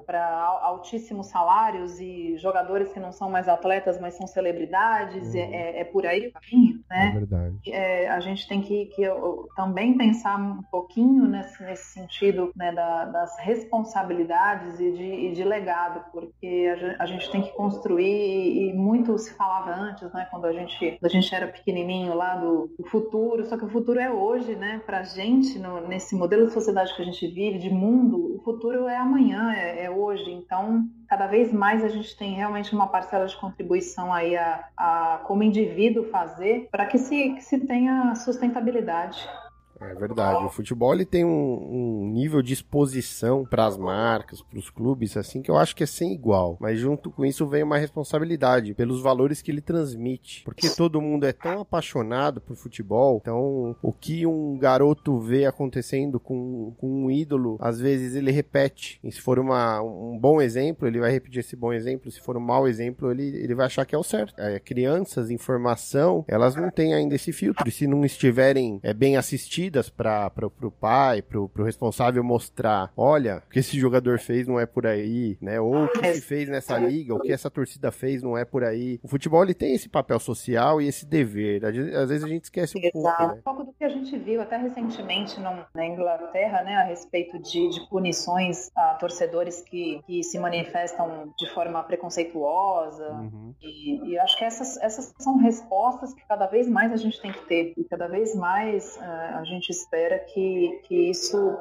altíssimos 0.62 1.26
salários 1.26 2.00
e 2.00 2.36
jogadores 2.38 2.92
que 2.92 3.00
não 3.00 3.12
são 3.12 3.30
mais 3.30 3.48
atletas, 3.48 4.00
mas 4.00 4.14
são 4.14 4.26
celebridades, 4.26 5.34
uhum. 5.34 5.40
é, 5.40 5.80
é, 5.80 5.84
por 5.84 6.06
aí 6.06 6.28
o 6.28 6.32
caminho, 6.32 6.80
né? 6.88 7.08
É 7.08 7.18
verdade. 7.18 7.56
É, 7.66 8.08
a 8.08 8.20
gente 8.20 8.48
tem 8.48 8.60
que, 8.60 8.86
que 8.86 9.02
também 9.56 9.96
pensar 9.96 10.38
um 10.38 10.62
pouquinho 10.70 11.26
nesse, 11.26 11.62
nesse 11.62 11.92
sentido 11.92 12.50
né, 12.56 12.72
da, 12.72 13.04
das 13.06 13.38
responsabilidades 13.40 14.80
e 14.80 14.92
de, 14.92 15.04
e 15.04 15.32
de 15.32 15.44
legado, 15.44 15.97
porque 15.98 16.96
a, 16.98 17.06
gente 17.06 17.30
tem 17.30 17.42
que 17.42 17.52
construir, 17.52 18.68
e 18.68 18.72
muito 18.72 19.16
se 19.18 19.34
falava 19.34 19.74
antes, 19.74 20.12
né, 20.12 20.26
quando 20.30 20.46
a 20.46 20.52
gente, 20.52 20.98
a 21.02 21.08
gente 21.08 21.34
era 21.34 21.46
pequenininho 21.46 22.14
lá 22.14 22.36
do, 22.36 22.70
do 22.78 22.84
futuro, 22.88 23.44
só 23.46 23.56
que 23.56 23.64
o 23.64 23.68
futuro 23.68 23.98
é 23.98 24.10
hoje, 24.10 24.54
né, 24.56 24.80
para 24.84 25.02
gente, 25.02 25.58
no, 25.58 25.86
nesse 25.86 26.14
modelo 26.14 26.46
de 26.46 26.52
sociedade 26.52 26.94
que 26.94 27.02
a 27.02 27.04
gente 27.04 27.26
vive, 27.26 27.58
de 27.58 27.70
mundo, 27.70 28.36
o 28.36 28.42
futuro 28.42 28.86
é 28.86 28.96
amanhã, 28.96 29.52
é, 29.52 29.84
é, 29.84 29.90
hoje. 29.90 30.30
Então, 30.30 30.86
cada 31.08 31.26
vez 31.26 31.52
mais 31.52 31.84
a 31.84 31.88
gente 31.88 32.16
tem 32.16 32.34
realmente 32.34 32.74
uma 32.74 32.86
parcela 32.86 33.26
de 33.26 33.36
contribuição 33.36 34.12
aí 34.12 34.36
a, 34.36 34.64
a 34.76 35.20
como 35.26 35.42
indivíduo 35.42 36.04
fazer 36.04 36.68
para 36.70 36.86
que 36.86 36.98
se, 36.98 37.30
que 37.34 37.42
se 37.42 37.66
tenha 37.66 38.14
sustentabilidade. 38.14 39.28
É 39.80 39.94
verdade. 39.94 40.44
O 40.44 40.50
futebol 40.50 40.92
ele 40.92 41.04
tem 41.04 41.24
um, 41.24 41.30
um 41.30 42.10
nível 42.10 42.42
de 42.42 42.52
exposição 42.52 43.44
para 43.44 43.66
as 43.66 43.76
marcas, 43.76 44.42
para 44.42 44.58
os 44.58 44.70
clubes, 44.70 45.16
assim, 45.16 45.42
que 45.42 45.50
eu 45.50 45.56
acho 45.56 45.74
que 45.74 45.82
é 45.82 45.86
sem 45.86 46.12
igual. 46.12 46.56
Mas 46.60 46.78
junto 46.78 47.10
com 47.10 47.24
isso 47.24 47.46
vem 47.46 47.62
uma 47.62 47.78
responsabilidade 47.78 48.74
pelos 48.74 49.00
valores 49.00 49.42
que 49.42 49.50
ele 49.50 49.60
transmite. 49.60 50.44
Porque 50.44 50.68
todo 50.70 51.00
mundo 51.00 51.24
é 51.24 51.32
tão 51.32 51.60
apaixonado 51.60 52.40
por 52.40 52.56
futebol, 52.56 53.18
então 53.20 53.76
o 53.82 53.92
que 53.92 54.26
um 54.26 54.56
garoto 54.58 55.18
vê 55.18 55.46
acontecendo 55.46 56.18
com, 56.18 56.72
com 56.76 57.04
um 57.04 57.10
ídolo, 57.10 57.56
às 57.60 57.80
vezes 57.80 58.14
ele 58.14 58.30
repete. 58.30 58.98
E 59.02 59.12
se 59.12 59.20
for 59.20 59.38
uma, 59.38 59.80
um 59.82 60.18
bom 60.18 60.40
exemplo, 60.40 60.86
ele 60.86 61.00
vai 61.00 61.10
repetir 61.10 61.40
esse 61.40 61.56
bom 61.56 61.72
exemplo. 61.72 62.10
Se 62.10 62.20
for 62.20 62.36
um 62.36 62.40
mau 62.40 62.66
exemplo, 62.66 63.10
ele, 63.10 63.28
ele 63.36 63.54
vai 63.54 63.66
achar 63.66 63.84
que 63.84 63.94
é 63.94 63.98
o 63.98 64.02
certo. 64.02 64.34
É, 64.38 64.58
crianças, 64.58 65.30
informação, 65.30 66.24
elas 66.26 66.54
não 66.54 66.70
têm 66.70 66.94
ainda 66.94 67.14
esse 67.14 67.32
filtro. 67.32 67.68
E 67.68 67.70
se 67.70 67.86
não 67.86 68.04
estiverem 68.04 68.80
é, 68.82 68.92
bem 68.92 69.16
assistidas, 69.16 69.67
para 69.96 70.46
o 70.46 70.70
pai, 70.70 71.22
para 71.22 71.38
o 71.38 71.50
responsável 71.64 72.22
mostrar, 72.22 72.92
olha, 72.96 73.42
o 73.46 73.50
que 73.50 73.58
esse 73.58 73.78
jogador 73.78 74.18
fez 74.18 74.46
não 74.46 74.58
é 74.58 74.66
por 74.66 74.86
aí, 74.86 75.36
né? 75.40 75.60
Ou 75.60 75.84
o 75.84 75.88
que 75.88 76.14
se 76.14 76.20
fez 76.20 76.48
nessa 76.48 76.78
liga, 76.78 77.14
o 77.14 77.20
que 77.20 77.32
essa 77.32 77.50
torcida 77.50 77.90
fez 77.90 78.22
não 78.22 78.36
é 78.36 78.44
por 78.44 78.64
aí. 78.64 79.00
O 79.02 79.08
futebol 79.08 79.42
ele 79.42 79.54
tem 79.54 79.74
esse 79.74 79.88
papel 79.88 80.18
social 80.18 80.80
e 80.80 80.88
esse 80.88 81.06
dever. 81.06 81.64
Às 81.64 82.08
vezes 82.08 82.24
a 82.24 82.28
gente 82.28 82.44
esquece 82.44 82.78
um 82.78 82.80
Exato. 82.80 82.92
pouco. 82.92 83.22
Né? 83.22 83.38
Um 83.38 83.42
pouco 83.42 83.64
do 83.64 83.72
que 83.72 83.84
a 83.84 83.88
gente 83.88 84.16
viu 84.18 84.40
até 84.40 84.56
recentemente 84.56 85.40
na 85.40 85.86
Inglaterra, 85.86 86.62
né, 86.62 86.76
a 86.76 86.84
respeito 86.84 87.38
de, 87.38 87.68
de 87.68 87.88
punições 87.88 88.70
a 88.76 88.94
torcedores 88.94 89.60
que, 89.62 90.00
que 90.06 90.22
se 90.22 90.38
manifestam 90.38 91.32
de 91.36 91.48
forma 91.52 91.82
preconceituosa. 91.82 93.10
Uhum. 93.10 93.54
E, 93.60 94.12
e, 94.12 94.18
acho 94.18 94.36
que 94.36 94.44
essas, 94.44 94.76
essas 94.78 95.14
são 95.18 95.36
respostas 95.38 96.14
que 96.14 96.26
cada 96.26 96.46
vez 96.46 96.68
mais 96.68 96.92
a 96.92 96.96
gente 96.96 97.20
tem 97.20 97.32
que 97.32 97.46
ter. 97.46 97.74
E 97.76 97.84
cada 97.84 98.06
vez 98.08 98.34
mais 98.34 98.96
uh, 98.96 99.38
a 99.38 99.44
gente 99.44 99.57
gente 99.58 99.70
espera 99.70 100.18
que, 100.18 100.80
que 100.84 101.10
isso, 101.10 101.58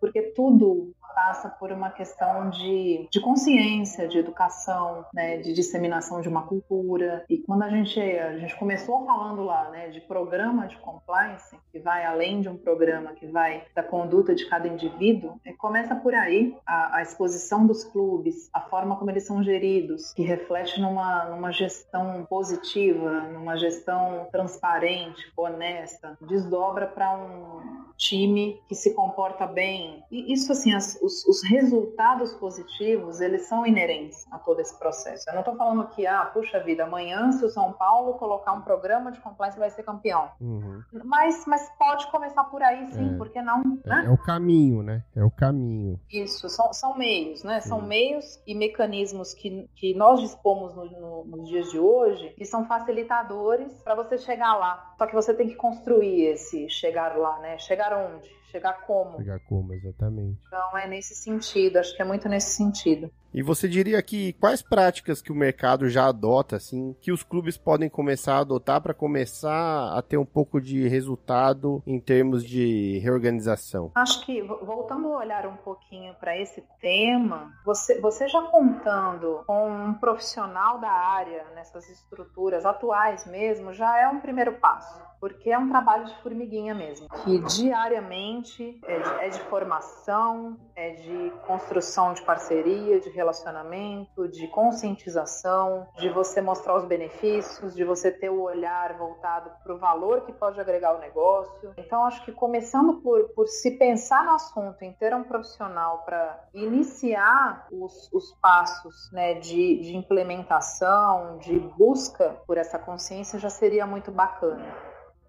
porque 0.00 0.22
tudo 0.34 0.92
passa 1.14 1.48
por 1.48 1.72
uma 1.72 1.90
questão 1.90 2.50
de, 2.50 3.08
de 3.10 3.20
consciência, 3.20 4.08
de 4.08 4.18
educação, 4.18 5.04
né, 5.12 5.38
de 5.38 5.52
disseminação 5.52 6.20
de 6.20 6.28
uma 6.28 6.42
cultura. 6.42 7.24
E 7.28 7.38
quando 7.38 7.62
a 7.62 7.70
gente, 7.70 8.00
a 8.00 8.38
gente 8.38 8.56
começou 8.56 9.04
falando 9.04 9.42
lá 9.42 9.70
né, 9.70 9.88
de 9.88 10.00
programa 10.00 10.66
de 10.66 10.76
compliance, 10.78 11.56
que 11.70 11.78
vai 11.78 12.04
além 12.04 12.40
de 12.40 12.48
um 12.48 12.56
programa 12.56 13.12
que 13.12 13.26
vai 13.26 13.64
da 13.74 13.82
conduta 13.82 14.34
de 14.34 14.46
cada 14.48 14.68
indivíduo, 14.68 15.40
é, 15.44 15.52
começa 15.52 15.94
por 15.94 16.14
aí 16.14 16.56
a, 16.66 16.96
a, 16.96 17.02
exposição 17.02 17.66
dos 17.66 17.84
clubes, 17.84 18.48
a 18.52 18.60
forma 18.60 18.96
como 18.96 19.10
eles 19.10 19.26
são 19.26 19.42
geridos, 19.42 20.12
que 20.12 20.22
reflete 20.22 20.80
numa, 20.80 21.24
numa 21.26 21.52
gestão 21.52 22.26
positiva, 22.28 23.22
numa 23.32 23.56
gestão 23.56 24.28
transparente, 24.30 25.32
honesta, 25.36 26.16
desdobra 26.20 26.86
para 26.86 27.16
um 27.16 27.88
time 27.96 28.60
que 28.68 28.74
se 28.74 28.94
comporta 28.94 29.46
bem. 29.46 30.02
E 30.10 30.32
isso, 30.32 30.52
assim, 30.52 30.72
as, 30.72 31.00
os, 31.08 31.26
os, 31.26 31.42
resultados 31.42 32.34
positivos, 32.34 33.20
eles 33.20 33.48
são 33.48 33.66
inerentes 33.66 34.26
a 34.30 34.38
todo 34.38 34.60
esse 34.60 34.78
processo. 34.78 35.28
Eu 35.28 35.34
não 35.34 35.40
estou 35.40 35.56
falando 35.56 35.88
que, 35.88 36.06
ah, 36.06 36.26
puxa 36.26 36.60
vida, 36.60 36.84
amanhã 36.84 37.32
se 37.32 37.44
o 37.44 37.48
São 37.48 37.72
Paulo 37.72 38.14
colocar 38.14 38.52
um 38.52 38.60
programa 38.60 39.10
de 39.10 39.20
compliance 39.20 39.58
vai 39.58 39.70
ser 39.70 39.82
campeão. 39.82 40.30
Uhum. 40.40 40.82
Mas, 41.04 41.44
mas 41.46 41.68
pode 41.78 42.10
começar 42.10 42.44
por 42.44 42.62
aí, 42.62 42.90
sim, 42.92 43.14
é. 43.14 43.16
por 43.16 43.30
que 43.30 43.40
não? 43.40 43.80
É, 43.84 43.88
né? 43.88 44.04
é, 44.06 44.10
o 44.10 44.18
caminho, 44.18 44.82
né? 44.82 45.02
É 45.16 45.24
o 45.24 45.30
caminho. 45.30 45.98
Isso, 46.10 46.48
são, 46.48 46.72
são 46.72 46.96
meios, 46.96 47.42
né? 47.42 47.60
Sim. 47.60 47.68
São 47.70 47.82
meios 47.82 48.40
e 48.46 48.54
mecanismos 48.54 49.32
que, 49.32 49.68
que 49.74 49.94
nós 49.94 50.20
dispomos 50.20 50.74
no, 50.74 50.84
no, 50.84 51.24
nos 51.24 51.48
dias 51.48 51.70
de 51.70 51.78
hoje 51.78 52.28
que 52.36 52.44
são 52.44 52.66
facilitadores 52.66 53.72
para 53.82 53.94
você 53.94 54.18
chegar 54.18 54.54
lá. 54.56 54.87
Só 54.98 55.06
que 55.06 55.14
você 55.14 55.32
tem 55.32 55.48
que 55.48 55.54
construir 55.54 56.24
esse 56.24 56.68
chegar 56.68 57.16
lá, 57.16 57.38
né? 57.38 57.56
Chegar 57.58 57.92
onde? 57.96 58.28
Chegar 58.50 58.84
como? 58.86 59.18
Chegar 59.18 59.38
como, 59.40 59.72
exatamente. 59.74 60.40
Então 60.46 60.76
é 60.76 60.88
nesse 60.88 61.14
sentido, 61.14 61.76
acho 61.76 61.94
que 61.94 62.02
é 62.02 62.04
muito 62.04 62.28
nesse 62.28 62.56
sentido. 62.56 63.10
E 63.32 63.42
você 63.42 63.68
diria 63.68 64.02
que 64.02 64.32
quais 64.34 64.62
práticas 64.62 65.20
que 65.20 65.30
o 65.30 65.34
mercado 65.34 65.86
já 65.88 66.06
adota, 66.06 66.56
assim, 66.56 66.96
que 66.98 67.12
os 67.12 67.22
clubes 67.22 67.58
podem 67.58 67.88
começar 67.88 68.36
a 68.36 68.40
adotar 68.40 68.80
para 68.80 68.94
começar 68.94 69.92
a 69.94 70.00
ter 70.00 70.16
um 70.16 70.24
pouco 70.24 70.60
de 70.60 70.88
resultado 70.88 71.82
em 71.86 72.00
termos 72.00 72.42
de 72.42 72.98
reorganização? 73.00 73.92
Acho 73.94 74.24
que, 74.24 74.40
voltando 74.42 75.12
a 75.12 75.18
olhar 75.18 75.46
um 75.46 75.56
pouquinho 75.56 76.14
para 76.14 76.38
esse 76.40 76.64
tema, 76.80 77.52
você, 77.66 78.00
você 78.00 78.26
já 78.28 78.40
contando 78.42 79.42
com 79.46 79.68
um 79.68 79.92
profissional 79.92 80.80
da 80.80 80.90
área 80.90 81.44
nessas 81.54 81.86
estruturas 81.90 82.64
atuais 82.64 83.26
mesmo, 83.26 83.74
já 83.74 84.00
é 84.00 84.08
um 84.08 84.20
primeiro 84.20 84.54
passo 84.54 84.87
house 84.88 85.07
porque 85.20 85.50
é 85.50 85.58
um 85.58 85.68
trabalho 85.68 86.06
de 86.06 86.16
formiguinha 86.22 86.74
mesmo, 86.74 87.08
que 87.08 87.38
diariamente 87.40 88.80
é 88.84 88.98
de, 88.98 89.24
é 89.24 89.28
de, 89.28 89.40
formação, 89.42 90.58
é 90.74 90.90
de 90.90 91.32
construção 91.46 92.12
de 92.12 92.22
parceria, 92.22 93.00
de 93.00 93.08
relacionamento, 93.10 94.28
de 94.28 94.46
conscientização, 94.48 95.86
de 95.96 96.08
você 96.08 96.40
mostrar 96.40 96.76
os 96.76 96.84
benefícios, 96.84 97.74
de 97.74 97.84
você 97.84 98.10
ter 98.10 98.30
o 98.30 98.42
olhar 98.42 98.96
voltado 98.96 99.50
para 99.62 99.74
o 99.74 99.78
valor 99.78 100.22
que 100.22 100.32
pode 100.32 100.60
agregar 100.60 100.94
o 100.96 100.98
negócio. 100.98 101.72
Então, 101.76 102.04
acho 102.04 102.24
que 102.24 102.32
começando 102.32 103.00
por, 103.00 103.28
por 103.30 103.46
se 103.48 103.72
pensar 103.72 104.24
no 104.24 104.32
assunto, 104.32 104.82
em 104.82 104.92
ter 104.92 105.14
um 105.14 105.24
profissional 105.24 106.02
para 106.04 106.44
iniciar 106.54 107.66
os, 107.70 108.12
os 108.12 108.32
passos 108.40 109.10
né, 109.12 109.34
de, 109.34 109.80
de 109.80 109.96
implementação, 109.96 111.38
de 111.38 111.58
busca 111.58 112.36
por 112.46 112.56
essa 112.56 112.78
consciência, 112.78 113.38
já 113.38 113.50
seria 113.50 113.86
muito 113.86 114.10
bacana. 114.10 114.87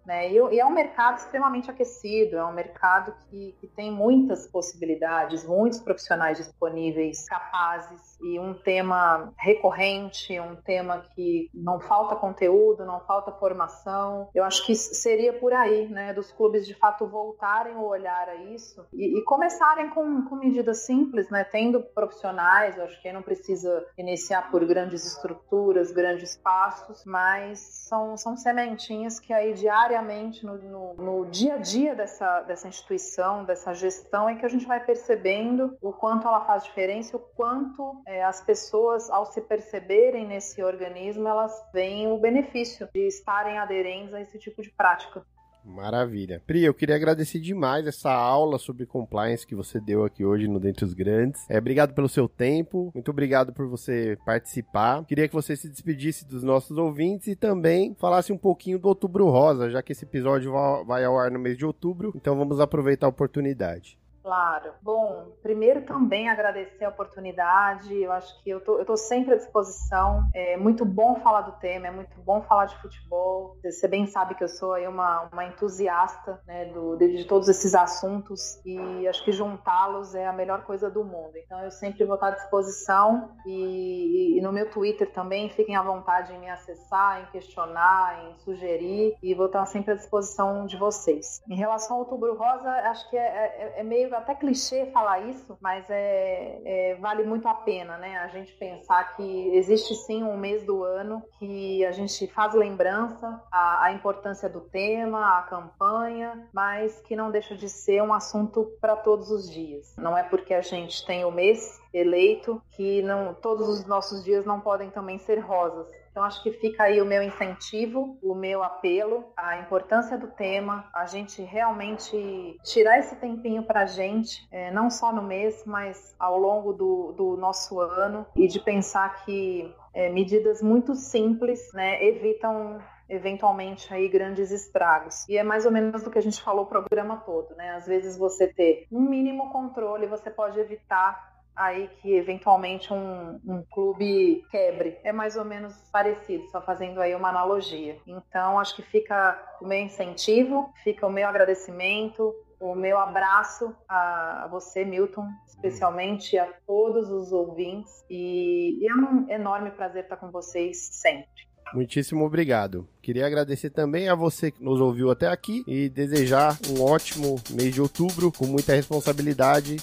Né? 0.10 0.32
E, 0.32 0.56
e, 0.56 0.60
é 0.60 0.66
um 0.66 0.72
mercado 0.72 1.18
extremamente 1.18 1.70
aquecido, 1.70 2.36
é 2.36 2.44
um 2.44 2.52
mercado 2.52 3.14
que, 3.30 3.56
que 3.62 3.68
tem 3.68 3.92
muitas 3.92 4.48
possibilidades, 4.48 5.46
muitos 5.46 5.80
profissionais 5.80 6.40
disponíveis, 6.40 7.28
capazes, 7.28 8.18
e 8.20 8.40
um 8.40 8.56
tema 8.56 9.32
recorrente, 9.38 10.40
um 10.40 10.56
tema 10.56 11.06
que 11.14 11.52
não 11.54 11.80
falta 11.80 12.16
conteúdo, 12.16 12.84
não 12.86 13.00
falta 13.02 13.32
formação. 13.34 14.28
Eu 14.34 14.44
acho 14.44 14.66
que 14.66 14.74
seria 14.74 15.32
por 15.32 15.54
aí, 15.54 15.88
né, 15.88 16.12
dos 16.12 16.32
clubes 16.32 16.66
de 16.66 16.74
fato 16.74 17.06
voltarem 17.06 17.76
o 17.76 17.86
olhar 17.86 18.30
a 18.30 18.36
isso 18.36 18.84
e, 18.92 19.20
e 19.20 19.24
começarem 19.26 19.92
com, 19.92 20.24
com 20.24 20.38
medidas 20.38 20.88
simples, 20.88 21.30
né, 21.30 21.44
tendo 21.44 21.82
profissionais, 21.82 22.76
eu 22.76 22.86
acho 22.86 23.00
que 23.00 23.14
não 23.14 23.22
precisa 23.22 23.86
iniciar 23.96 24.50
por 24.50 24.66
grandes 24.66 25.06
estruturas, 25.06 25.92
grandes 25.92 26.36
passos, 26.36 27.06
mas 27.06 27.60
são, 27.60 28.18
são 28.18 28.36
sementinhas 28.36 29.20
que 29.20 29.32
aí 29.32 29.54
diariamente 29.54 29.99
no, 30.02 30.58
no, 30.58 30.94
no 30.94 31.26
dia 31.26 31.56
a 31.56 31.58
dia 31.58 31.96
dessa, 31.96 32.42
dessa 32.42 32.68
instituição, 32.68 33.44
dessa 33.44 33.74
gestão, 33.74 34.30
é 34.30 34.36
que 34.36 34.46
a 34.46 34.50
gente 34.50 34.66
vai 34.66 34.84
percebendo 34.84 35.78
o 35.82 35.92
quanto 35.92 36.28
ela 36.28 36.46
faz 36.46 36.64
diferença, 36.64 37.18
o 37.18 37.20
quanto 37.20 38.02
é, 38.06 38.24
as 38.24 38.42
pessoas, 38.42 39.10
ao 39.10 39.26
se 39.26 39.42
perceberem 39.42 40.26
nesse 40.26 40.64
organismo, 40.64 41.28
elas 41.28 41.54
veem 41.74 42.12
o 42.12 42.18
benefício 42.18 42.88
de 42.94 43.08
estarem 43.08 43.58
aderentes 43.58 44.14
a 44.14 44.22
esse 44.22 44.40
tipo 44.40 44.62
de 44.62 44.72
prática. 44.72 45.24
Maravilha. 45.70 46.42
Pri, 46.46 46.64
eu 46.64 46.74
queria 46.74 46.96
agradecer 46.96 47.40
demais 47.40 47.86
essa 47.86 48.12
aula 48.12 48.58
sobre 48.58 48.86
compliance 48.86 49.46
que 49.46 49.56
você 49.56 49.80
deu 49.80 50.04
aqui 50.04 50.26
hoje 50.26 50.48
no 50.48 50.60
Dentre 50.60 50.84
os 50.84 50.94
Grandes. 50.94 51.46
É, 51.50 51.58
obrigado 51.58 51.94
pelo 51.94 52.10
seu 52.10 52.28
tempo, 52.28 52.92
muito 52.94 53.12
obrigado 53.12 53.54
por 53.54 53.68
você 53.68 54.18
participar. 54.26 55.06
Queria 55.06 55.28
que 55.28 55.34
você 55.34 55.56
se 55.56 55.70
despedisse 55.70 56.28
dos 56.28 56.44
nossos 56.44 56.78
ouvintes 56.78 57.28
e 57.28 57.36
também 57.36 57.96
falasse 58.00 58.34
um 58.34 58.38
pouquinho 58.38 58.80
do 58.80 58.88
Outubro 58.88 59.30
Rosa, 59.30 59.70
já 59.70 59.82
que 59.82 59.92
esse 59.92 60.06
episódio 60.06 60.52
vai 60.86 61.06
ao 61.06 61.18
ar 61.18 61.32
no 61.32 61.40
mês 61.40 61.58
de 61.58 61.66
outubro, 61.66 62.12
então 62.16 62.36
vamos 62.36 62.60
aproveitar 62.60 63.06
a 63.06 63.10
oportunidade. 63.10 63.98
Claro. 64.22 64.74
Bom, 64.82 65.32
primeiro 65.42 65.82
também 65.82 66.30
agradecer 66.30 66.86
a 66.86 66.90
oportunidade. 66.90 67.96
Eu 67.96 68.12
acho 68.12 68.42
que 68.44 68.50
eu 68.50 68.60
tô, 68.60 68.80
eu 68.80 68.86
tô 68.86 68.98
sempre 68.98 69.34
à 69.34 69.38
disposição. 69.38 70.30
É 70.34 70.58
muito 70.58 70.86
bom 70.86 71.16
falar 71.22 71.42
do 71.42 71.54
tema, 71.54 71.88
é 71.88 71.92
muito 71.92 72.20
bom 72.22 72.42
falar 72.42 72.66
de 72.66 72.78
futebol. 72.82 73.58
Você 73.64 73.88
bem 73.88 74.08
sabe 74.08 74.36
que 74.36 74.44
eu 74.44 74.48
sou 74.48 74.74
aí 74.74 74.88
uma, 74.88 75.30
uma 75.32 75.46
entusiasta 75.46 76.42
né, 76.46 76.66
do, 76.66 76.96
de, 76.98 77.18
de 77.18 77.26
todos 77.26 77.48
esses 77.48 77.74
assuntos 77.74 78.60
e 78.66 79.08
acho 79.08 79.24
que 79.24 79.32
juntá-los 79.32 80.14
é 80.16 80.28
a 80.28 80.34
melhor 80.34 80.64
coisa 80.64 80.90
do 80.90 81.04
mundo. 81.04 81.38
Então 81.38 81.62
eu 81.64 81.72
sempre 81.72 82.04
vou 82.06 82.16
estar 82.16 82.28
à 82.28 82.32
disposição 82.32 83.32
e, 83.46 84.38
e 84.38 84.42
no 84.42 84.52
meu 84.52 84.70
Twitter 84.70 85.12
também 85.12 85.50
fiquem 85.50 85.76
à 85.76 85.82
vontade 85.82 86.34
em 86.34 86.40
me 86.40 86.50
acessar, 86.50 87.22
em 87.22 87.26
questionar, 87.32 88.26
em 88.26 88.38
sugerir 88.40 89.16
e 89.24 89.34
vou 89.34 89.46
estar 89.46 89.66
sempre 89.66 89.94
à 89.94 89.96
disposição 89.96 90.66
de 90.66 90.78
vocês. 90.78 91.42
Em 91.50 91.56
relação 91.56 91.98
ao 91.98 92.04
Outubro 92.04 92.36
Rosa, 92.36 92.70
acho 92.70 93.10
que 93.10 93.18
é, 93.18 93.22
é, 93.22 93.80
é 93.80 93.84
meio 93.84 94.10
até 94.20 94.36
clichê 94.36 94.88
falar 94.88 95.20
isso, 95.22 95.58
mas 95.60 95.90
é, 95.90 96.62
é, 96.64 96.96
vale 96.96 97.24
muito 97.24 97.48
a 97.48 97.54
pena, 97.54 97.98
né? 97.98 98.18
A 98.18 98.28
gente 98.28 98.54
pensar 98.54 99.16
que 99.16 99.50
existe 99.56 99.96
sim 99.96 100.24
um 100.24 100.38
mês 100.38 100.64
do 100.64 100.84
ano 100.84 101.24
que 101.38 101.86
a 101.86 101.92
gente 101.92 102.28
faz 102.28 102.54
lembrança 102.54 103.42
a, 103.52 103.92
importância 103.92 104.48
do 104.48 104.62
tema, 104.62 105.40
a 105.40 105.44
campanha, 105.44 106.48
mas 106.54 107.00
que 107.02 107.16
não 107.16 107.32
deixa 107.32 107.56
de 107.56 107.68
ser 107.68 108.02
um 108.02 108.14
assunto 108.14 108.72
para 108.80 108.96
todos 108.96 109.32
os 109.32 109.50
dias. 109.50 109.96
Não 109.98 110.18
é 110.18 110.24
porque 110.24 110.54
a 110.54 110.62
gente 110.62 111.06
tem 111.06 111.26
o 111.26 111.32
mês 111.32 111.80
eleito 111.94 112.62
que 112.72 113.02
não 113.02 113.34
todos 113.34 113.68
os 113.68 113.86
nossos 113.86 114.24
dias 114.24 114.46
não 114.46 114.60
podem 114.60 114.90
também 114.90 115.18
ser 115.18 115.40
rosas. 115.40 115.88
Então, 116.20 116.28
acho 116.28 116.44
que 116.44 116.52
fica 116.52 116.84
aí 116.84 117.02
o 117.02 117.06
meu 117.06 117.24
incentivo, 117.24 118.20
o 118.22 118.36
meu 118.36 118.62
apelo, 118.62 119.24
a 119.38 119.60
importância 119.60 120.18
do 120.18 120.28
tema, 120.28 120.86
a 120.94 121.06
gente 121.06 121.42
realmente 121.42 122.58
tirar 122.62 123.00
esse 123.00 123.16
tempinho 123.16 123.64
para 123.64 123.84
a 123.84 123.86
gente, 123.86 124.46
é, 124.52 124.70
não 124.70 124.90
só 124.90 125.14
no 125.14 125.22
mês, 125.22 125.64
mas 125.66 126.14
ao 126.20 126.38
longo 126.38 126.74
do, 126.74 127.14
do 127.14 127.38
nosso 127.38 127.80
ano, 127.80 128.26
e 128.36 128.50
de 128.50 128.60
pensar 128.60 129.24
que 129.24 129.74
é, 129.94 130.10
medidas 130.10 130.62
muito 130.62 130.94
simples 130.94 131.72
né, 131.74 132.04
evitam 132.04 132.82
eventualmente 133.10 133.92
aí 133.94 134.08
grandes 134.08 134.52
estragos. 134.52 135.28
E 135.28 135.38
é 135.38 135.44
mais 135.44 135.66
ou 135.66 135.72
menos 135.72 136.04
do 136.04 136.12
que 136.12 136.20
a 136.20 136.22
gente 136.22 136.42
falou 136.42 136.66
o 136.66 136.68
programa 136.68 137.18
todo, 137.26 137.56
né? 137.56 137.72
Às 137.72 137.88
vezes 137.88 138.18
você 138.18 138.46
ter 138.46 138.86
um 138.92 139.02
mínimo 139.02 139.52
controle, 139.52 140.06
você 140.06 140.30
pode 140.30 140.60
evitar 140.60 141.29
aí 141.60 141.90
que 142.02 142.16
eventualmente 142.16 142.94
um, 142.94 143.40
um, 143.46 143.64
clube 143.70 144.46
quebre. 144.50 144.98
É 145.04 145.12
mais 145.12 145.36
ou 145.36 145.44
menos 145.44 145.74
parecido, 145.92 146.50
só 146.50 146.62
fazendo 146.62 147.02
aí 147.02 147.14
uma 147.14 147.30
analogia. 147.30 147.98
Então, 148.08 148.58
acho 148.58 148.76
que 148.76 148.82
fica 148.82 149.38
o 149.62 149.68
meu 149.68 149.80
incentivo, 149.80 150.72
fica 150.84 151.06
o 151.06 151.12
meu 151.12 151.28
agradecimento, 151.28 152.34
o 152.60 152.74
meu 152.76 152.98
abraço 152.98 153.76
a 153.88 154.48
você, 154.50 154.86
Milton, 154.86 155.28
especialmente 155.46 156.38
a 156.38 156.46
todos 156.66 157.12
os 157.12 157.34
ouvintes. 157.34 158.06
E, 158.10 158.80
é 158.90 158.94
um 158.94 159.30
enorme 159.30 159.72
prazer 159.72 160.04
estar 160.04 160.16
com 160.16 160.32
vocês 160.32 160.90
sempre. 160.94 161.49
Muitíssimo 161.74 162.26
obrigado. 162.26 162.88
Queria 163.02 163.26
agradecer 163.26 163.70
também 163.70 164.10
a 164.10 164.16
você 164.16 164.52
que 164.52 164.64
nos 164.64 164.80
ouviu 164.80 165.12
até 165.12 165.28
aqui 165.28 165.64
e 165.68 165.90
desejar 165.90 166.58
um 166.70 166.82
ótimo 166.82 167.40
mês 167.52 167.74
de 167.74 167.82
outubro 167.82 168.32
com 168.32 168.46
muita 168.46 168.74
responsabilidade. 168.74 169.78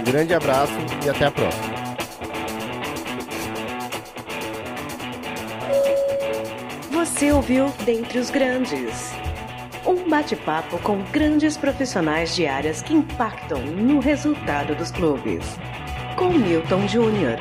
Um 0.00 0.04
grande 0.04 0.34
abraço 0.34 0.72
e 1.04 1.08
até 1.08 1.26
a 1.26 1.30
próxima. 1.30 1.74
Você 6.90 7.32
ouviu 7.32 7.66
Dentre 7.84 8.18
os 8.18 8.30
Grandes. 8.30 9.12
Um 9.86 10.08
bate-papo 10.08 10.78
com 10.78 11.02
grandes 11.12 11.56
profissionais 11.56 12.34
de 12.34 12.46
áreas 12.46 12.80
que 12.80 12.94
impactam 12.94 13.60
no 13.64 14.00
resultado 14.00 14.74
dos 14.74 14.90
clubes. 14.90 15.44
Com 16.16 16.30
Milton 16.32 16.88
Júnior. 16.88 17.36